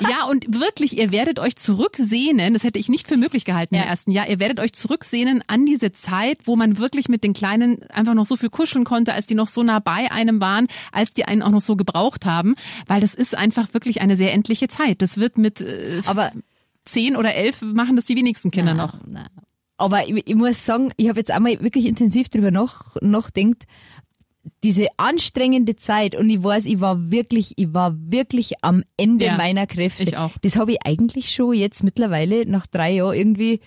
Ja, 0.10 0.26
und 0.26 0.60
wirklich, 0.60 0.98
ihr 0.98 1.12
werdet 1.12 1.38
euch 1.40 1.56
zurücksehnen, 1.56 2.54
das 2.54 2.64
hätte 2.64 2.80
ich 2.80 2.90
nicht 2.90 3.08
für 3.08 3.18
möglich 3.18 3.46
gehalten 3.46 3.76
Ja. 3.76 3.84
im 3.84 3.88
ersten 3.88 4.12
Jahr, 4.12 4.28
ihr 4.28 4.40
werdet 4.40 4.60
euch 4.60 4.74
zurücksehnen 4.74 5.44
an 5.48 5.66
diese 5.66 5.92
Zeit, 5.92 6.40
wo 6.46 6.56
man 6.56 6.78
wirklich 6.80 7.08
mit 7.08 7.24
den 7.24 7.34
Kleinen 7.34 7.84
einfach 7.90 8.16
noch 8.16 8.26
so 8.26 8.36
viel 8.36 8.50
kuscheln 8.50 8.84
konnte, 8.84 9.14
als 9.14 9.28
die 9.28 9.36
noch 9.36 9.48
so 9.48 9.62
nah 9.62 9.80
bei 9.80 10.12
einem 10.12 10.42
waren, 10.42 10.68
als 10.92 11.14
die 11.14 11.26
einen 11.26 11.44
auch 11.44 11.52
noch 11.52 11.62
so 11.62 11.76
gebraucht 11.76 12.26
haben, 12.26 12.56
weil 12.88 13.00
das 13.02 13.14
ist 13.14 13.36
einfach 13.38 13.74
wirklich 13.74 14.02
eine 14.02 14.18
sehr 14.18 14.34
endliche 14.34 14.68
Zeit. 14.68 15.02
Das 15.02 15.18
wird 15.18 15.38
mit 15.38 15.62
äh, 15.62 16.02
Aber 16.06 16.32
zehn 16.86 17.16
oder 17.16 17.36
elf 17.36 17.62
machen 17.62 17.96
das 17.96 18.06
die 18.06 18.16
wenigsten 18.16 18.50
Kinder 18.50 18.74
noch. 18.74 18.96
Nein. 19.06 19.28
Aber 19.78 20.08
ich, 20.08 20.28
ich 20.28 20.36
muss 20.36 20.66
sagen, 20.66 20.92
ich 20.98 21.10
habe 21.10 21.20
jetzt 21.20 21.32
einmal 21.32 21.60
wirklich 21.62 21.86
intensiv 21.86 22.30
drüber 22.30 22.52
nach, 22.52 22.96
nachdenkt, 23.02 23.64
diese 24.64 24.88
anstrengende 24.98 25.76
Zeit 25.76 26.16
und 26.16 26.30
ich 26.30 26.44
weiß, 26.44 26.66
ich 26.66 26.80
war 26.80 27.12
wirklich, 27.12 27.54
ich 27.58 27.74
war 27.74 27.96
wirklich 27.96 28.54
am 28.62 28.84
Ende 28.98 29.26
Ja, 29.26 29.38
meiner 29.38 29.68
Kräfte. 29.68 30.04
ich 30.04 30.18
auch. 30.18 30.32
Das 30.42 30.56
habe 30.56 30.72
ich 30.74 30.80
eigentlich 30.86 31.32
schon 31.32 31.54
jetzt 31.54 31.84
mittlerweile 31.84 32.46
nach 32.50 32.66
drei 32.68 32.92
Jahren 32.96 33.16
irgendwie 33.16 33.60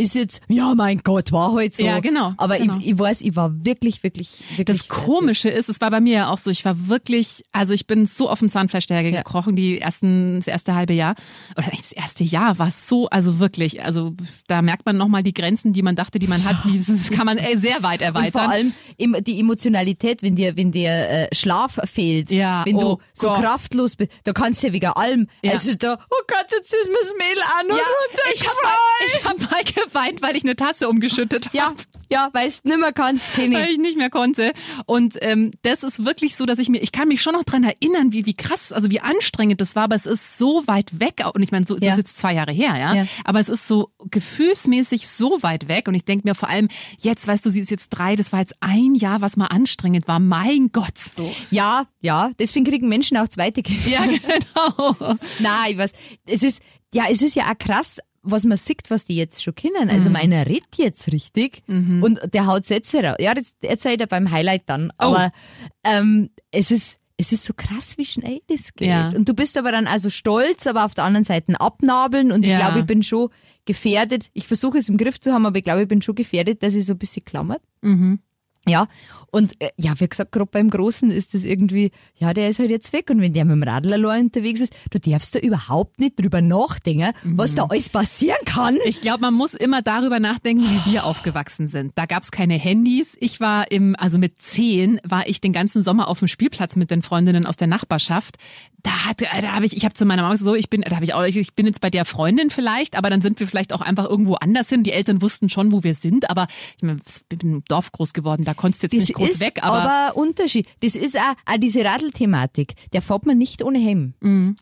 ist 0.00 0.14
jetzt, 0.14 0.40
ja 0.48 0.74
mein 0.74 0.98
Gott, 1.04 1.32
war 1.32 1.52
halt 1.54 1.74
so. 1.74 1.84
Ja, 1.84 2.00
genau, 2.00 2.34
Aber 2.36 2.58
genau. 2.58 2.76
Ich, 2.78 2.88
ich 2.88 2.98
weiß, 2.98 3.20
ich 3.22 3.36
war 3.36 3.52
wirklich, 3.64 4.02
wirklich, 4.02 4.42
wirklich. 4.56 4.64
Das 4.78 4.88
Komische 4.88 5.48
ist, 5.48 5.68
es 5.68 5.80
war 5.80 5.90
bei 5.90 6.00
mir 6.00 6.12
ja 6.14 6.28
auch 6.30 6.38
so, 6.38 6.50
ich 6.50 6.64
war 6.64 6.88
wirklich, 6.88 7.44
also 7.52 7.72
ich 7.72 7.86
bin 7.86 8.06
so 8.06 8.28
auf 8.28 8.38
dem 8.38 8.48
Zahnfleisch 8.48 8.86
daher 8.86 9.02
Ja. 9.08 9.22
gekrochen, 9.22 9.56
die 9.56 9.80
ersten, 9.80 10.36
das 10.38 10.46
erste 10.46 10.74
halbe 10.74 10.92
Jahr. 10.94 11.14
Oder 11.56 11.68
das 11.76 11.92
erste 11.92 12.24
Jahr 12.24 12.58
war 12.58 12.68
es 12.68 12.88
so, 12.88 13.08
also 13.08 13.38
wirklich, 13.38 13.84
also 13.84 14.14
da 14.48 14.62
merkt 14.62 14.86
man 14.86 14.96
nochmal 14.96 15.22
die 15.22 15.34
Grenzen, 15.34 15.72
die 15.72 15.82
man 15.82 15.96
dachte, 15.96 16.18
die 16.18 16.26
man 16.28 16.44
hat, 16.44 16.56
dieses 16.64 17.10
kann 17.12 17.26
man 17.26 17.38
ey, 17.38 17.56
sehr 17.58 17.82
weit 17.82 18.00
Und 18.00 18.06
erweitern. 18.06 18.32
vor 18.32 18.50
allem 18.50 18.74
die 18.98 19.38
Emotionalität, 19.40 20.22
wenn 20.22 20.34
dir, 20.36 20.56
wenn 20.56 20.72
dir 20.72 20.90
äh, 20.90 21.34
Schlaf 21.34 21.78
fehlt, 21.84 22.30
Ja, 22.32 22.62
wenn 22.66 22.76
oh 22.76 22.96
du 22.96 22.98
so 23.12 23.28
Gott. 23.28 23.40
kraftlos 23.42 23.96
bist, 23.96 24.10
da 24.24 24.32
kannst 24.32 24.62
du 24.62 24.68
ja 24.68 24.72
wegen 24.72 24.86
allem, 24.90 25.28
Ja. 25.42 25.52
also 25.52 25.74
da, 25.74 25.98
oh 26.10 26.22
Gott, 26.26 26.46
jetzt 26.50 26.72
ist 26.72 26.88
mir 26.88 26.96
das 27.00 27.12
Mehl 27.18 27.42
an 27.58 27.66
und 27.70 27.76
ja, 27.78 27.84
runter. 27.84 28.22
ich 28.34 28.40
habe 28.42 28.56
mal, 28.62 29.06
ich 29.06 29.24
hab 29.24 29.50
mal 29.50 29.62
geweint, 29.92 30.22
weil 30.22 30.36
ich 30.36 30.44
eine 30.44 30.56
Tasse 30.56 30.88
umgeschüttet 30.88 31.46
habe. 31.46 31.56
Ja, 31.56 31.74
ja, 32.10 32.28
weißt 32.32 32.64
nimmer 32.64 32.92
kannst, 32.92 33.24
Tini. 33.34 33.54
weil 33.54 33.70
ich 33.70 33.78
nicht 33.78 33.96
mehr 33.98 34.10
konnte. 34.10 34.52
Und 34.86 35.16
ähm, 35.20 35.52
das 35.62 35.82
ist 35.82 36.04
wirklich 36.04 36.36
so, 36.36 36.46
dass 36.46 36.58
ich 36.58 36.68
mir, 36.68 36.78
ich 36.82 36.92
kann 36.92 37.08
mich 37.08 37.22
schon 37.22 37.34
noch 37.34 37.44
dran 37.44 37.64
erinnern, 37.64 38.12
wie 38.12 38.26
wie 38.26 38.34
krass, 38.34 38.72
also 38.72 38.90
wie 38.90 39.00
anstrengend 39.00 39.60
das 39.60 39.76
war, 39.76 39.84
aber 39.84 39.96
es 39.96 40.06
ist 40.06 40.38
so 40.38 40.66
weit 40.66 40.98
weg. 41.00 41.22
Und 41.34 41.42
ich 41.42 41.52
meine, 41.52 41.66
so, 41.66 41.74
Ja. 41.74 41.80
das 41.80 41.90
ist 41.92 41.98
jetzt 42.08 42.18
zwei 42.18 42.34
Jahre 42.34 42.52
her, 42.52 42.76
ja? 42.76 42.94
Ja. 42.94 43.06
Aber 43.24 43.40
es 43.40 43.48
ist 43.48 43.66
so 43.68 43.90
gefühlsmäßig 44.10 45.06
so 45.08 45.42
weit 45.42 45.68
weg. 45.68 45.88
Und 45.88 45.94
ich 45.94 46.04
denke 46.04 46.26
mir 46.28 46.34
vor 46.34 46.48
allem, 46.48 46.68
jetzt, 46.98 47.26
weißt 47.26 47.44
du, 47.44 47.50
sie 47.50 47.60
ist 47.60 47.70
jetzt 47.70 47.90
drei, 47.90 48.16
das 48.16 48.32
war 48.32 48.40
jetzt 48.40 48.54
ein 48.60 48.94
Jahr, 48.94 49.20
was 49.20 49.36
mal 49.36 49.46
anstrengend 49.46 50.08
war. 50.08 50.18
Mein 50.20 50.70
Gott, 50.72 50.96
so. 50.98 51.32
Ja, 51.50 51.86
ja, 52.00 52.30
deswegen 52.38 52.64
kriegen 52.64 52.88
Menschen 52.88 53.16
auch 53.16 53.28
zweite 53.28 53.62
Kinder. 53.62 53.88
Ja, 53.88 54.04
genau. 54.06 55.16
Nein, 55.38 55.72
ich 55.72 55.78
weiß, 55.78 55.92
es 56.26 56.42
ist, 56.42 56.62
ja, 56.92 57.04
es 57.10 57.22
ist 57.22 57.36
ja 57.36 57.44
auch 57.50 57.58
krass, 57.58 57.98
was 58.22 58.44
man 58.44 58.56
sieht, 58.56 58.90
was 58.90 59.04
die 59.06 59.16
jetzt 59.16 59.42
schon 59.42 59.54
kennen. 59.54 59.84
Mhm. 59.84 59.90
Also 59.90 60.10
meiner 60.10 60.46
redet 60.46 60.76
jetzt 60.76 61.10
richtig 61.12 61.62
und 61.68 62.20
der 62.32 62.46
haut 62.46 62.64
Sätze 62.64 63.02
raus. 63.02 63.16
Ja, 63.18 63.34
das 63.34 63.54
erzählt 63.62 64.00
er 64.00 64.06
beim 64.06 64.30
Highlight 64.30 64.62
dann. 64.66 64.90
Oh. 64.98 65.04
Aber 65.04 65.32
ähm, 65.84 66.30
es 66.50 66.70
ist 66.70 66.98
es 67.16 67.32
ist 67.32 67.44
so 67.44 67.52
krass, 67.54 67.98
wie 67.98 68.06
schnell 68.06 68.40
das 68.48 68.72
geht. 68.74 68.88
Ja. 68.88 69.08
Und 69.14 69.28
du 69.28 69.34
bist 69.34 69.58
aber 69.58 69.72
dann 69.72 69.86
also 69.86 70.08
stolz, 70.08 70.66
aber 70.66 70.86
auf 70.86 70.94
der 70.94 71.04
anderen 71.04 71.24
Seite 71.24 71.60
abnabeln 71.60 72.32
und 72.32 72.44
ich 72.44 72.48
Ja. 72.50 72.58
glaube, 72.60 72.80
ich 72.80 72.86
bin 72.86 73.02
schon 73.02 73.28
gefährdet. 73.66 74.30
Ich 74.32 74.46
versuche 74.46 74.78
es 74.78 74.88
im 74.88 74.96
Griff 74.96 75.20
zu 75.20 75.30
haben, 75.32 75.44
aber 75.44 75.58
ich 75.58 75.64
glaube, 75.64 75.82
ich 75.82 75.88
bin 75.88 76.00
schon 76.00 76.14
gefährdet, 76.14 76.62
dass 76.62 76.74
ich 76.74 76.86
so 76.86 76.94
ein 76.94 76.98
bisschen 76.98 77.24
klammert. 77.24 77.60
Mhm. 77.82 78.20
Ja, 78.70 78.86
und 79.30 79.60
äh, 79.60 79.70
ja, 79.76 79.98
wie 79.98 80.08
gesagt, 80.08 80.32
gerade 80.32 80.46
beim 80.46 80.70
Großen 80.70 81.10
ist 81.10 81.34
das 81.34 81.44
irgendwie, 81.44 81.92
ja, 82.16 82.34
der 82.34 82.48
ist 82.48 82.58
halt 82.58 82.70
jetzt 82.70 82.92
weg 82.92 83.10
und 83.10 83.20
wenn 83.20 83.32
der 83.32 83.44
mit 83.44 83.56
dem 83.56 83.62
Radl 83.62 83.92
allein 83.92 84.26
unterwegs 84.26 84.60
ist, 84.60 84.72
du 84.90 84.98
darfst 84.98 85.34
da 85.34 85.38
überhaupt 85.38 86.00
nicht 86.00 86.20
drüber 86.20 86.40
nachdenken, 86.40 87.12
was 87.24 87.54
da 87.54 87.64
alles 87.64 87.88
passieren 87.88 88.38
kann. 88.44 88.78
Ich 88.84 89.00
glaube, 89.00 89.20
man 89.20 89.34
muss 89.34 89.54
immer 89.54 89.82
darüber 89.82 90.18
nachdenken, 90.18 90.64
wie 90.64 90.92
wir 90.92 91.04
aufgewachsen 91.04 91.68
sind. 91.68 91.92
Da 91.94 92.06
gab's 92.06 92.30
keine 92.30 92.54
Handys. 92.54 93.16
Ich 93.20 93.40
war 93.40 93.70
im, 93.70 93.94
also 93.96 94.18
mit 94.18 94.42
zehn 94.42 95.00
war 95.04 95.28
ich 95.28 95.40
den 95.40 95.52
ganzen 95.52 95.84
Sommer 95.84 96.08
auf 96.08 96.18
dem 96.18 96.28
Spielplatz 96.28 96.76
mit 96.76 96.90
den 96.90 97.02
Freundinnen 97.02 97.46
aus 97.46 97.56
der 97.56 97.68
Nachbarschaft. 97.68 98.36
Da 98.82 99.04
hatte, 99.04 99.26
da 99.42 99.52
habe 99.52 99.66
ich, 99.66 99.76
ich 99.76 99.84
habe 99.84 99.94
zu 99.94 100.06
meiner 100.06 100.22
Mama 100.22 100.34
gesagt, 100.34 100.46
so, 100.46 100.54
ich 100.54 100.70
bin, 100.70 100.80
da 100.80 100.96
habe 100.96 101.04
ich 101.04 101.12
auch, 101.12 101.22
ich 101.22 101.54
bin 101.54 101.66
jetzt 101.66 101.82
bei 101.82 101.90
der 101.90 102.06
Freundin 102.06 102.48
vielleicht, 102.50 102.96
aber 102.96 103.10
dann 103.10 103.20
sind 103.20 103.38
wir 103.38 103.46
vielleicht 103.46 103.74
auch 103.74 103.82
einfach 103.82 104.06
irgendwo 104.08 104.34
anders 104.34 104.70
hin. 104.70 104.82
Die 104.82 104.92
Eltern 104.92 105.20
wussten 105.20 105.50
schon, 105.50 105.72
wo 105.72 105.84
wir 105.84 105.94
sind, 105.94 106.30
aber 106.30 106.46
ich 106.76 106.82
mein, 106.82 107.02
ich 107.06 107.26
bin 107.26 107.40
im 107.40 107.64
Dorf 107.68 107.92
groß 107.92 108.14
geworden, 108.14 108.44
da 108.44 108.54
konntest 108.60 108.82
jetzt 108.82 108.92
nicht 108.92 109.14
groß 109.14 109.30
ist 109.30 109.40
weg, 109.40 109.58
aber, 109.62 109.80
aber 109.82 110.16
Unterschied. 110.16 110.66
Das 110.80 110.94
ist 110.94 111.16
auch, 111.16 111.34
auch 111.46 111.56
diese 111.58 111.84
Radl-Thematik. 111.84 112.74
Der 112.92 113.02
fährt 113.02 113.24
man 113.26 113.38
nicht 113.38 113.62
ohne 113.62 113.78
Helm. 113.78 114.14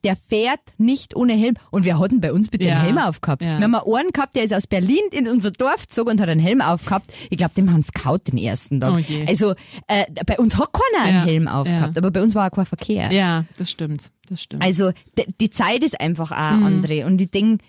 Der 0.05 0.17
fährt 0.17 0.61
nicht 0.79 1.17
ohne 1.17 1.33
Helm. 1.35 1.55
Und 1.71 1.85
wir 1.85 1.99
hatten 1.99 2.21
bei 2.21 2.33
uns 2.33 2.49
bitte 2.49 2.65
Mhm. 2.65 2.69
Ja. 2.71 2.77
einen 2.77 2.85
Helm 2.85 2.99
aufgehabt. 2.99 3.43
Ja. 3.43 3.59
Wir 3.59 3.65
haben 3.65 3.75
einen 3.75 4.13
gehabt, 4.13 4.37
der 4.37 4.45
ist 4.45 4.55
aus 4.55 4.67
Berlin 4.67 5.03
in 5.11 5.29
unser 5.29 5.51
Dorf 5.51 5.83
gezogen 5.89 6.11
und 6.11 6.21
hat 6.21 6.29
einen 6.29 6.41
Helm 6.41 6.61
aufgehabt. 6.61 7.13
Ich 7.31 7.39
glaube, 7.39 7.55
dem 7.55 7.73
haben 7.73 7.83
sie 7.83 7.93
kaut 7.93 8.27
den 8.29 8.39
ersten 8.39 8.81
Tag. 8.81 8.93
Oh. 9.11 9.15
Also 9.27 9.55
äh, 9.89 10.05
bei 10.27 10.39
uns 10.39 10.57
hat 10.57 10.69
keiner 10.73 11.05
einen 11.05 11.17
Ja. 11.19 11.25
Helm 11.25 11.49
aufgehabt, 11.49 11.99
aber 11.99 12.11
bei 12.11 12.23
uns 12.23 12.35
war 12.35 12.47
auch 12.51 12.55
kein 12.55 12.67
Verkehr. 12.67 13.11
ja, 13.13 13.45
das 13.59 13.71
stimmt, 13.71 14.05
das 14.29 14.43
stimmt. 14.43 14.63
Also 14.63 14.93
die 15.41 15.51
Zeit 15.51 15.83
ist 15.83 16.01
einfach 16.01 16.31
auch 16.33 16.57
Mhm. 16.57 16.67
andere. 16.67 17.07
Und 17.07 17.21
ich 17.21 17.31
denke, 17.31 17.65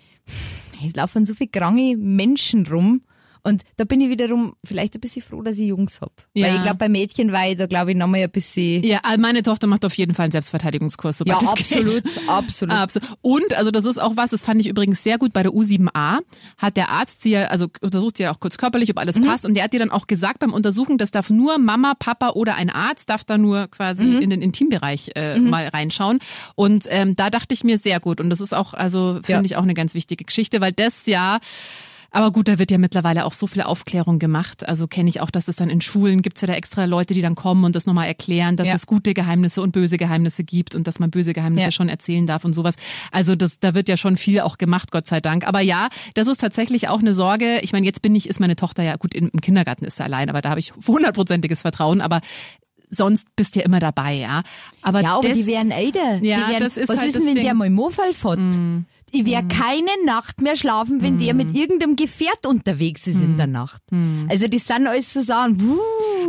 es 0.86 0.94
laufen 0.96 1.24
so 1.26 1.34
viele 1.34 1.50
kranke 1.50 1.96
Menschen 1.96 2.66
rum. 2.66 3.02
Und 3.42 3.62
da 3.76 3.84
bin 3.84 4.00
ich 4.00 4.08
wiederum 4.10 4.54
vielleicht 4.64 4.94
ein 4.96 5.00
bisschen 5.00 5.22
froh, 5.22 5.42
dass 5.42 5.58
ich 5.58 5.66
Jungs 5.66 6.00
hab. 6.00 6.12
Ja. 6.34 6.46
Weil 6.48 6.56
ich 6.56 6.60
glaube, 6.62 6.76
bei 6.76 6.88
Mädchen 6.88 7.32
war 7.32 7.48
ich 7.48 7.56
da, 7.56 7.66
glaube 7.66 7.92
ich, 7.92 7.96
nochmal 7.96 8.20
ein 8.20 8.30
bisschen. 8.30 8.82
ja, 8.84 9.00
also 9.02 9.20
meine 9.20 9.42
Tochter 9.42 9.66
macht 9.66 9.84
auf 9.84 9.94
jeden 9.94 10.14
Fall 10.14 10.24
einen 10.24 10.32
Selbstverteidigungskurs. 10.32 11.20
Ja, 11.26 11.38
sobald 11.40 11.56
geht. 11.56 11.76
absolut, 11.76 12.02
absolut. 12.28 12.74
Absolut. 12.76 13.08
Und, 13.22 13.54
also 13.54 13.70
das 13.70 13.84
ist 13.84 13.98
auch 14.00 14.16
was, 14.16 14.30
das 14.30 14.44
fand 14.44 14.60
ich 14.60 14.68
übrigens 14.68 15.02
sehr 15.02 15.18
gut 15.18 15.32
bei 15.32 15.42
der 15.42 15.52
U7a, 15.52 16.18
hat 16.58 16.76
der 16.76 16.88
Arzt 16.90 17.22
sie 17.22 17.30
ja, 17.30 17.46
also 17.46 17.66
untersucht 17.80 18.16
sie 18.16 18.24
ja 18.24 18.32
auch 18.34 18.40
kurz 18.40 18.58
körperlich, 18.58 18.90
ob 18.90 18.98
alles 18.98 19.18
Mhm. 19.18 19.24
passt. 19.26 19.46
Und 19.46 19.54
der 19.54 19.64
hat 19.64 19.72
dir 19.72 19.80
dann 19.80 19.90
auch 19.90 20.06
gesagt 20.06 20.38
beim 20.40 20.52
Untersuchen, 20.52 20.98
das 20.98 21.10
darf 21.10 21.30
nur 21.30 21.58
Mama, 21.58 21.94
Papa 21.98 22.30
oder 22.30 22.54
ein 22.56 22.70
Arzt, 22.70 23.10
darf 23.10 23.24
da 23.24 23.38
nur 23.38 23.68
quasi 23.68 24.04
Mhm. 24.04 24.20
in 24.22 24.30
den 24.30 24.42
Intimbereich 24.42 25.10
äh, 25.14 25.38
mal 25.38 25.68
reinschauen. 25.68 26.18
Und 26.54 26.84
ähm, 26.88 27.16
da 27.16 27.30
dachte 27.30 27.54
ich 27.54 27.64
mir 27.64 27.78
sehr 27.78 28.00
gut. 28.00 28.20
Und 28.20 28.30
das 28.30 28.40
ist 28.40 28.54
auch, 28.54 28.74
also 28.74 29.14
finde 29.22 29.32
Ja. 29.32 29.42
ich 29.42 29.56
auch 29.56 29.62
eine 29.62 29.74
ganz 29.74 29.94
wichtige 29.94 30.24
Geschichte, 30.24 30.60
weil 30.60 30.72
das 30.72 31.06
ja 31.06 31.38
aber 32.12 32.32
gut, 32.32 32.48
da 32.48 32.58
wird 32.58 32.70
ja 32.70 32.78
mittlerweile 32.78 33.24
auch 33.24 33.32
so 33.32 33.46
viel 33.46 33.62
Aufklärung 33.62 34.18
gemacht. 34.18 34.68
Also 34.68 34.86
kenne 34.88 35.08
ich 35.08 35.20
auch, 35.20 35.30
dass 35.30 35.48
es 35.48 35.56
dann 35.56 35.70
in 35.70 35.80
Schulen 35.80 36.22
gibt's 36.22 36.40
ja 36.40 36.48
da 36.48 36.54
extra 36.54 36.84
Leute, 36.84 37.14
die 37.14 37.20
dann 37.22 37.34
kommen 37.34 37.64
und 37.64 37.76
das 37.76 37.86
nochmal 37.86 38.08
erklären, 38.08 38.56
dass 38.56 38.68
Ja. 38.68 38.74
es 38.74 38.86
gute 38.86 39.14
Geheimnisse 39.14 39.62
und 39.62 39.72
böse 39.72 39.96
Geheimnisse 39.96 40.42
gibt 40.44 40.74
und 40.74 40.86
dass 40.86 40.98
man 40.98 41.10
böse 41.10 41.32
Geheimnisse 41.32 41.66
Ja. 41.66 41.72
schon 41.72 41.88
erzählen 41.88 42.26
darf 42.26 42.44
und 42.44 42.52
sowas. 42.52 42.74
Also 43.12 43.36
das, 43.36 43.58
da 43.60 43.74
wird 43.74 43.88
ja 43.88 43.96
schon 43.96 44.16
viel 44.16 44.40
auch 44.40 44.58
gemacht, 44.58 44.90
Gott 44.90 45.06
sei 45.06 45.20
Dank. 45.20 45.46
Aber 45.46 45.60
ja, 45.60 45.88
das 46.14 46.26
ist 46.28 46.40
tatsächlich 46.40 46.88
auch 46.88 47.00
eine 47.00 47.14
Sorge. 47.14 47.60
Ich 47.62 47.72
meine, 47.72 47.86
jetzt 47.86 48.02
bin 48.02 48.14
ich, 48.14 48.28
ist 48.28 48.40
meine 48.40 48.56
Tochter 48.56 48.82
ja 48.82 48.96
gut 48.96 49.14
im 49.14 49.30
Kindergarten 49.40 49.84
ist 49.84 49.96
sie 49.96 50.04
allein, 50.04 50.28
aber 50.28 50.40
da 50.42 50.50
habe 50.50 50.60
ich 50.60 50.72
hundertprozentiges 50.86 51.62
Vertrauen. 51.62 52.00
Aber 52.00 52.20
sonst 52.90 53.28
bist 53.36 53.54
du 53.54 53.60
ja 53.60 53.66
immer 53.66 53.78
dabei, 53.78 54.14
ja. 54.14 54.42
Aber, 54.82 55.00
ja, 55.02 55.14
aber 55.14 55.28
das, 55.28 55.38
die 55.38 55.46
wären 55.46 55.70
älter. 55.70 56.16
Ja, 56.22 56.46
die 56.46 56.52
wären, 56.54 56.62
das 56.64 56.76
ist 56.76 56.88
was 56.88 56.98
halt 56.98 57.08
ist 57.08 57.16
denn, 57.16 57.26
wenn. 57.26 57.34
Mm. 57.34 57.44
der 57.44 57.54
mal 57.54 57.70
Mofall 57.70 58.12
fährt? 58.12 58.40
Ich 59.12 59.24
werde 59.24 59.48
keine 59.48 59.90
Nacht 60.04 60.40
mehr 60.40 60.56
schlafen, 60.56 61.02
wenn 61.02 61.18
der 61.18 61.34
Mm. 61.34 61.36
mit 61.38 61.54
irgendeinem 61.54 61.96
Gefährt 61.96 62.46
unterwegs 62.46 63.06
ist 63.06 63.20
in 63.20 63.36
der 63.36 63.46
Nacht. 63.46 63.82
Also 64.28 64.46
das 64.48 64.66
sind 64.66 64.86
alles 64.86 65.12
so 65.12 65.20
Sachen, 65.20 65.60
wuh, 65.60 65.78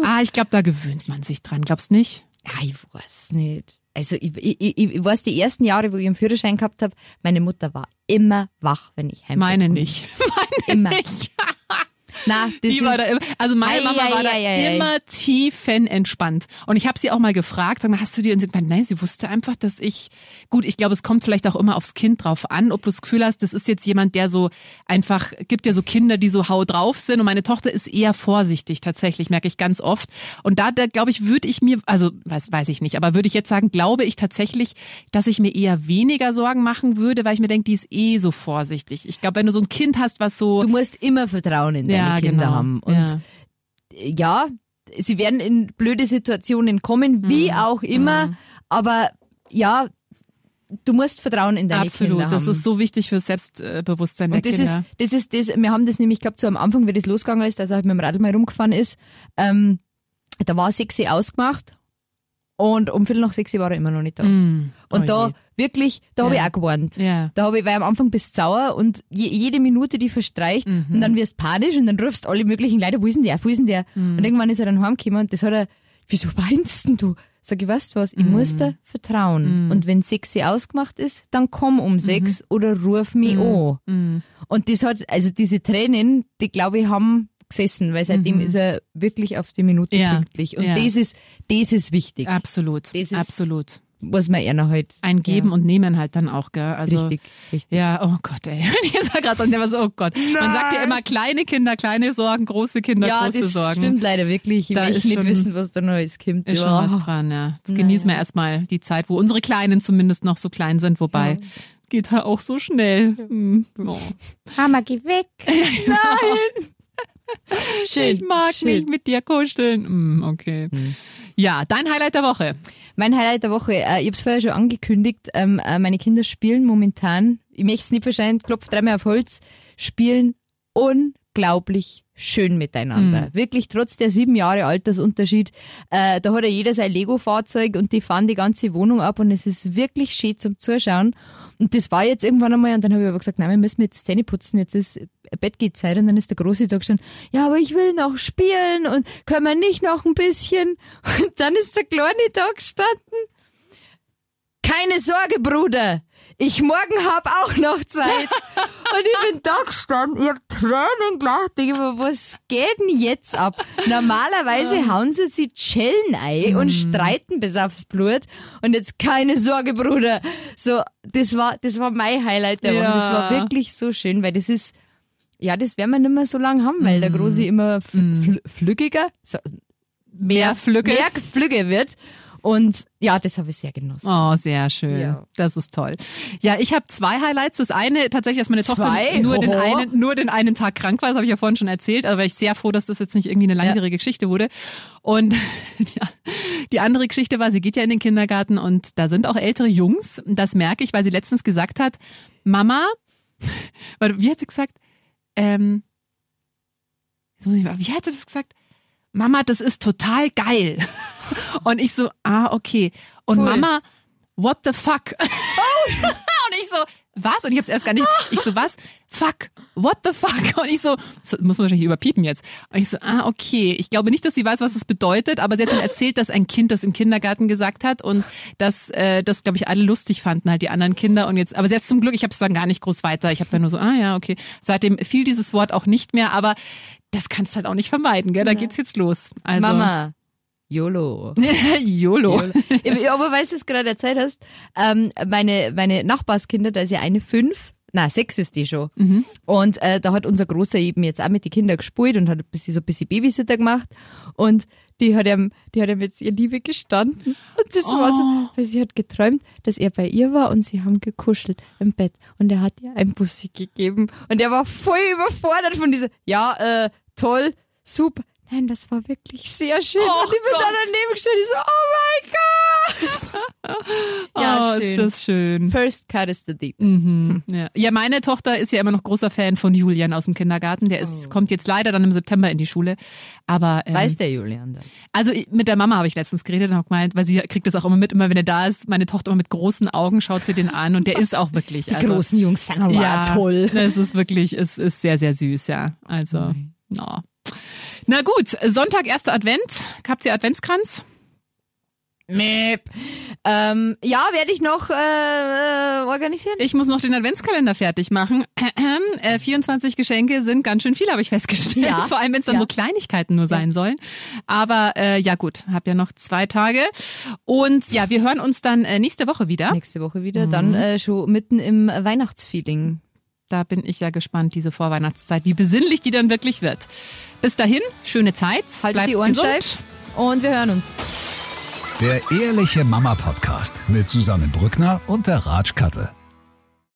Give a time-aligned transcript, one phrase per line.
[0.03, 1.61] Ah, ich glaube, da gewöhnt man sich dran.
[1.61, 2.25] Glaubst nicht?
[2.45, 3.79] Ja, ich weiß nicht.
[3.93, 7.41] Also ich, ich, ich, weiß, die ersten Jahre, wo ich einen Führerschein gehabt habe, meine
[7.41, 10.07] Mutter war immer wach, wenn ich heim Meine nicht.
[10.67, 10.89] Immer.
[10.91, 11.31] nicht.
[12.25, 14.75] Na, das Die war da immer, also meine Ei, Mama ei, war da ei, ei.
[14.75, 16.45] immer tiefenentspannt.
[16.67, 18.31] Und ich habe sie auch mal gefragt, sag mal, hast du die?
[18.31, 20.09] Und sie gemeint, nein, sie wusste einfach, dass ich,
[20.49, 23.01] gut, ich glaube, es kommt vielleicht auch immer aufs Kind drauf an, ob du das
[23.01, 24.49] Gefühl hast, das ist jetzt jemand, der so
[24.85, 27.19] einfach, gibt ja so Kinder, die so hau drauf sind.
[27.19, 30.09] Und meine Tochter ist eher vorsichtig, tatsächlich, merke ich ganz oft.
[30.43, 33.27] Und da, da glaube ich, würde ich mir, also weiß, weiß ich nicht, aber würde
[33.27, 34.73] ich jetzt sagen, glaube ich tatsächlich,
[35.11, 38.17] dass ich mir eher weniger Sorgen machen würde, weil ich mir denke, die ist eh
[38.17, 39.07] so vorsichtig.
[39.07, 41.87] Ich glaube, wenn du so ein Kind hast, was so du musst immer Vertrauen in
[41.87, 42.55] deine Ja, Kinder genau.
[42.55, 42.79] haben.
[42.83, 43.19] Und Ja.
[43.93, 44.47] ja.
[44.97, 47.57] sie werden in blöde Situationen kommen, wie Mhm.
[47.57, 48.35] auch immer,
[48.69, 49.09] aber
[49.49, 49.87] ja,
[50.85, 52.51] du musst Vertrauen in deine Absolut, Kinder das haben.
[52.51, 54.85] ist so wichtig fürs Selbstbewusstsein Und das ist, Kinder.
[54.97, 57.59] das ist das, wir haben das nämlich gehabt, so am Anfang, wie das losgegangen ist,
[57.59, 58.97] als er halt mit dem Radl mal rumgefahren ist,
[59.37, 59.79] ähm,
[60.45, 61.75] da war Uhr ausgemacht
[62.61, 64.23] und um Viertel nach sechs war er immer noch nicht da.
[64.23, 65.33] Mm, Und oh da je.
[65.57, 66.47] wirklich, da habe ich Ja.
[66.47, 66.97] auch gewarnt.
[66.97, 67.31] Ja.
[67.35, 70.67] Da habe ich, weil am Anfang bist du sauer und je, jede Minute, die verstreicht
[70.67, 70.85] Mhm.
[70.91, 73.39] und dann wirst du panisch und dann rufst alle möglichen Leute, wo ist denn der,
[73.43, 73.85] wo ist denn der?
[73.95, 74.17] Mhm.
[74.17, 75.67] Und irgendwann ist er dann heimgekommen und das hat er,
[76.07, 77.15] wieso weinst denn du?
[77.43, 78.57] Sag ich, weißt du was, ich muss Mhm.
[78.59, 79.71] dir vertrauen.
[79.71, 83.79] Und wenn sechs Uhr ausgemacht ist, dann komm um sechs oder ruf mich an.
[83.87, 84.21] Mhm.
[84.47, 88.81] Und das hat, also diese Tränen, die glaube ich haben gesessen, weil seitdem ist er
[88.93, 90.01] wirklich auf die Minute Mhm.
[90.01, 90.15] Ja.
[90.15, 90.57] pünktlich.
[90.57, 90.75] Und Ja.
[90.75, 91.15] das ist,
[91.49, 93.81] das ist wichtig, Absolut, Das ist- absolut.
[94.03, 94.95] was man eher noch halt.
[95.01, 95.53] Ein Geben ja.
[95.53, 96.63] und Nehmen halt dann auch, gell?
[96.73, 97.21] Also, Richtig,
[97.53, 97.77] richtig.
[97.77, 98.59] Ja, oh Gott, ey.
[98.83, 100.15] Ich sag gerade, und der war so, oh Gott.
[100.33, 103.79] Man sagt ja immer kleine Kinder, kleine Sorgen, große Kinder, Ja, große das Sorgen.
[103.81, 104.71] stimmt leider wirklich.
[104.71, 106.47] Ich Da möchte ist nicht schon- wissen, was da alles kommt.
[106.49, 106.91] Ist schon Ja.
[106.91, 107.59] was dran, ja.
[107.67, 111.37] Jetzt genießen wir erstmal die Zeit, wo unsere Kleinen zumindest noch so klein sind, wobei
[111.89, 113.15] geht halt auch so schnell.
[113.17, 113.65] Hm.
[113.85, 113.99] Oh.
[114.57, 115.27] Hammer, geh weg.
[115.87, 116.65] Nein.
[117.85, 118.15] Schön.
[118.15, 118.67] Ich mag schön.
[118.67, 119.85] mich mit dir kuscheln.
[119.85, 120.69] Hm, okay.
[121.35, 122.55] Ja, dein Highlight der Woche.
[122.95, 126.23] Mein Highlight der Woche, äh, ich habe es vorher schon angekündigt, ähm, äh, meine Kinder
[126.23, 129.39] spielen momentan, ich möchte es nicht verschreien, klopf dreimal auf Holz,
[129.77, 130.35] spielen
[130.73, 133.29] unglaublich schön miteinander.
[133.33, 135.51] Wirklich trotz der sieben Jahre Altersunterschied.
[135.89, 139.31] Äh, da hat ja jeder sein Lego-Fahrzeug und die fahren die ganze Wohnung ab und
[139.31, 141.15] es ist wirklich schön zum Zuschauen.
[141.57, 143.81] Und das war jetzt irgendwann einmal und dann habe ich aber gesagt, nein, wir müssen
[143.81, 144.99] jetzt Zähne putzen, jetzt ist
[145.39, 149.07] Bettgehzeit und dann ist der Große da gestanden, ja, aber ich will noch spielen und
[149.25, 150.75] können wir nicht noch ein bisschen?
[151.21, 152.91] Und dann ist der Kleine da gestanden.
[154.63, 156.01] Keine Sorge, Bruder.
[156.37, 158.07] Ich morgen hab auch noch Zeit.
[158.55, 163.65] Und ich bin da gestanden, ich hab Ich mir, was geht denn jetzt ab?
[163.87, 168.21] Normalerweise hauen sie sich Schellen ein und streiten bis aufs Blut.
[168.61, 170.21] Und jetzt keine Sorge, Bruder.
[170.55, 172.83] So, das war, das war mein Highlight der Woche.
[172.83, 174.75] Das war wirklich so schön, weil das ist,
[175.39, 178.41] ja, das werden wir nicht mehr so lange haben, weil der Große immer fl fl
[178.45, 179.39] flüggiger, so,
[180.13, 180.91] Mehr Flügge.
[180.91, 181.95] mehr Flügge wird.
[182.41, 184.07] Und ja, das habe ich sehr genossen.
[184.07, 184.99] Oh, sehr schön.
[184.99, 185.23] Ja.
[185.35, 185.95] Das ist toll.
[186.41, 187.57] Ja, ich habe zwei Highlights.
[187.57, 189.19] Das eine tatsächlich, dass meine Tochter Zwei?
[189.19, 191.09] nur den, einen, nur den einen Tag krank war.
[191.09, 192.05] Das habe ich ja vorhin schon erzählt.
[192.05, 194.47] Aber war ich sehr froh, dass das jetzt nicht irgendwie eine langjährige Geschichte wurde.
[195.01, 195.33] Und
[195.77, 196.07] ja,
[196.71, 199.67] die andere Geschichte war, sie geht ja in den Kindergarten und da sind auch ältere
[199.67, 200.21] Jungs.
[200.25, 201.97] Das merke ich, weil sie letztens gesagt hat,
[202.43, 202.87] Mama,
[203.99, 204.77] wie hat sie gesagt?
[205.35, 205.81] Ähm,
[207.43, 208.53] wie hat sie das gesagt?
[209.13, 210.77] Mama, das ist total geil.
[211.63, 212.91] Und ich so, ah, okay.
[213.25, 213.45] Und Cool.
[213.45, 213.81] Mama,
[214.35, 215.13] what the fuck?
[215.19, 216.77] und ich so,
[217.15, 217.43] was?
[217.43, 218.07] Und ich hab's erst gar nicht.
[218.31, 218.77] Ich so, was?
[219.07, 219.49] Fuck.
[219.75, 220.57] What the fuck?
[220.57, 222.43] Und ich so, so muss man wahrscheinlich überpiepen jetzt.
[222.69, 223.73] Und ich so, ah, okay.
[223.77, 226.29] Ich glaube nicht, dass sie weiß, was das bedeutet, aber sie hat dann erzählt, dass
[226.29, 228.23] ein Kind das im Kindergarten gesagt hat und
[228.57, 231.27] dass äh, das, glaube ich, alle lustig fanden, halt die anderen Kinder.
[231.27, 233.31] Und jetzt, aber jetzt zum Glück, ich habe es dann gar nicht groß weiter.
[233.31, 234.37] Ich habe dann nur so, ah ja, okay.
[234.61, 236.55] Seitdem fiel dieses Wort auch nicht mehr, aber
[237.11, 238.45] das kannst halt auch nicht vermeiden, gell?
[238.45, 239.31] Da geht's jetzt los.
[239.43, 240.13] Also, Mama,
[241.81, 242.41] YOLO.
[242.83, 243.01] YOLO.
[243.01, 244.41] Ja, aber weißt du, es gerade erzählt hast,
[244.77, 248.89] ähm, meine, meine Nachbarskinder, da ist ja eine fünf, na sechs ist die schon.
[249.45, 252.39] Und äh, da hat unser Großer eben jetzt auch mit den Kindern gespielt und hat
[252.39, 253.89] ein bisschen, so ein bisschen Babysitter gemacht.
[254.35, 254.63] Und
[255.01, 257.35] die hat ihm, die hat ihm jetzt ihr Liebe gestanden.
[257.57, 260.83] Und das war so, weil sie hat geträumt, dass er bei ihr war und sie
[260.83, 262.13] haben gekuschelt im Bett.
[262.37, 264.07] Und er hat ihr ein Bussi gegeben.
[264.29, 268.23] Und er war voll überfordert von dieser, ja, äh, toll, super.
[268.51, 270.01] Nein, das war wirklich sehr schön.
[270.03, 270.61] Oh und ich bin Gott.
[270.61, 273.81] da daneben gestanden, ich so, oh mein Gott.
[274.43, 274.91] ja, oh, schön.
[274.91, 275.69] ist das schön.
[275.69, 277.05] First cut is the deepest.
[277.05, 277.43] Mhm.
[277.47, 277.67] Ja.
[277.73, 280.89] ja, meine Tochter ist ja immer noch großer Fan von Julian aus dem Kindergarten.
[280.89, 282.97] Der ist, kommt jetzt leider dann im September in die Schule.
[283.47, 284.85] Aber ähm, Weiß der Julian das?
[285.13, 287.75] also mit der Mama habe ich letztens geredet und habe gemeint, weil sie kriegt das
[287.75, 288.89] auch immer mit, immer wenn er da ist.
[288.89, 291.85] Meine Tochter immer mit großen Augen schaut sie den an und der ist auch wirklich.
[291.91, 293.69] Die also, großen Jungs sind aber ja, toll.
[293.73, 295.95] Es ist wirklich, es ist sehr, sehr süß, ja.
[296.05, 296.51] Also,
[296.89, 297.23] na.
[298.07, 299.61] Na gut, Sonntag, erster Advent.
[300.07, 301.03] Habt ihr Adventskranz?
[302.27, 302.81] Mäp.
[303.43, 306.55] Ähm, ja, werde ich noch äh, äh, organisieren.
[306.59, 308.45] Ich muss noch den Adventskalender fertig machen.
[309.23, 311.85] Äh, 24 Geschenke sind ganz schön viel, habe ich festgestellt.
[311.87, 312.01] Ja.
[312.07, 312.59] Vor allem, wenn es dann Ja.
[312.61, 313.95] so Kleinigkeiten nur sein sollen.
[314.47, 316.79] Aber äh, ja gut, hab ja noch zwei Tage.
[317.45, 319.71] Und ja, wir hören uns dann äh, nächste Woche wieder.
[319.73, 322.99] Nächste Woche wieder, dann äh, schon mitten im Weihnachtsfeeling.
[323.51, 326.87] Da bin ich ja gespannt, diese Vorweihnachtszeit, wie besinnlich die dann wirklich wird.
[327.41, 328.63] Bis dahin, schöne Zeit.
[328.81, 329.47] Haltet bleibt die Ohren gesund.
[329.47, 329.83] steif
[330.15, 330.85] und wir hören uns.
[331.99, 336.11] Der Ehrliche Mama Podcast mit Susanne Brückner und der Ratsch Kattel.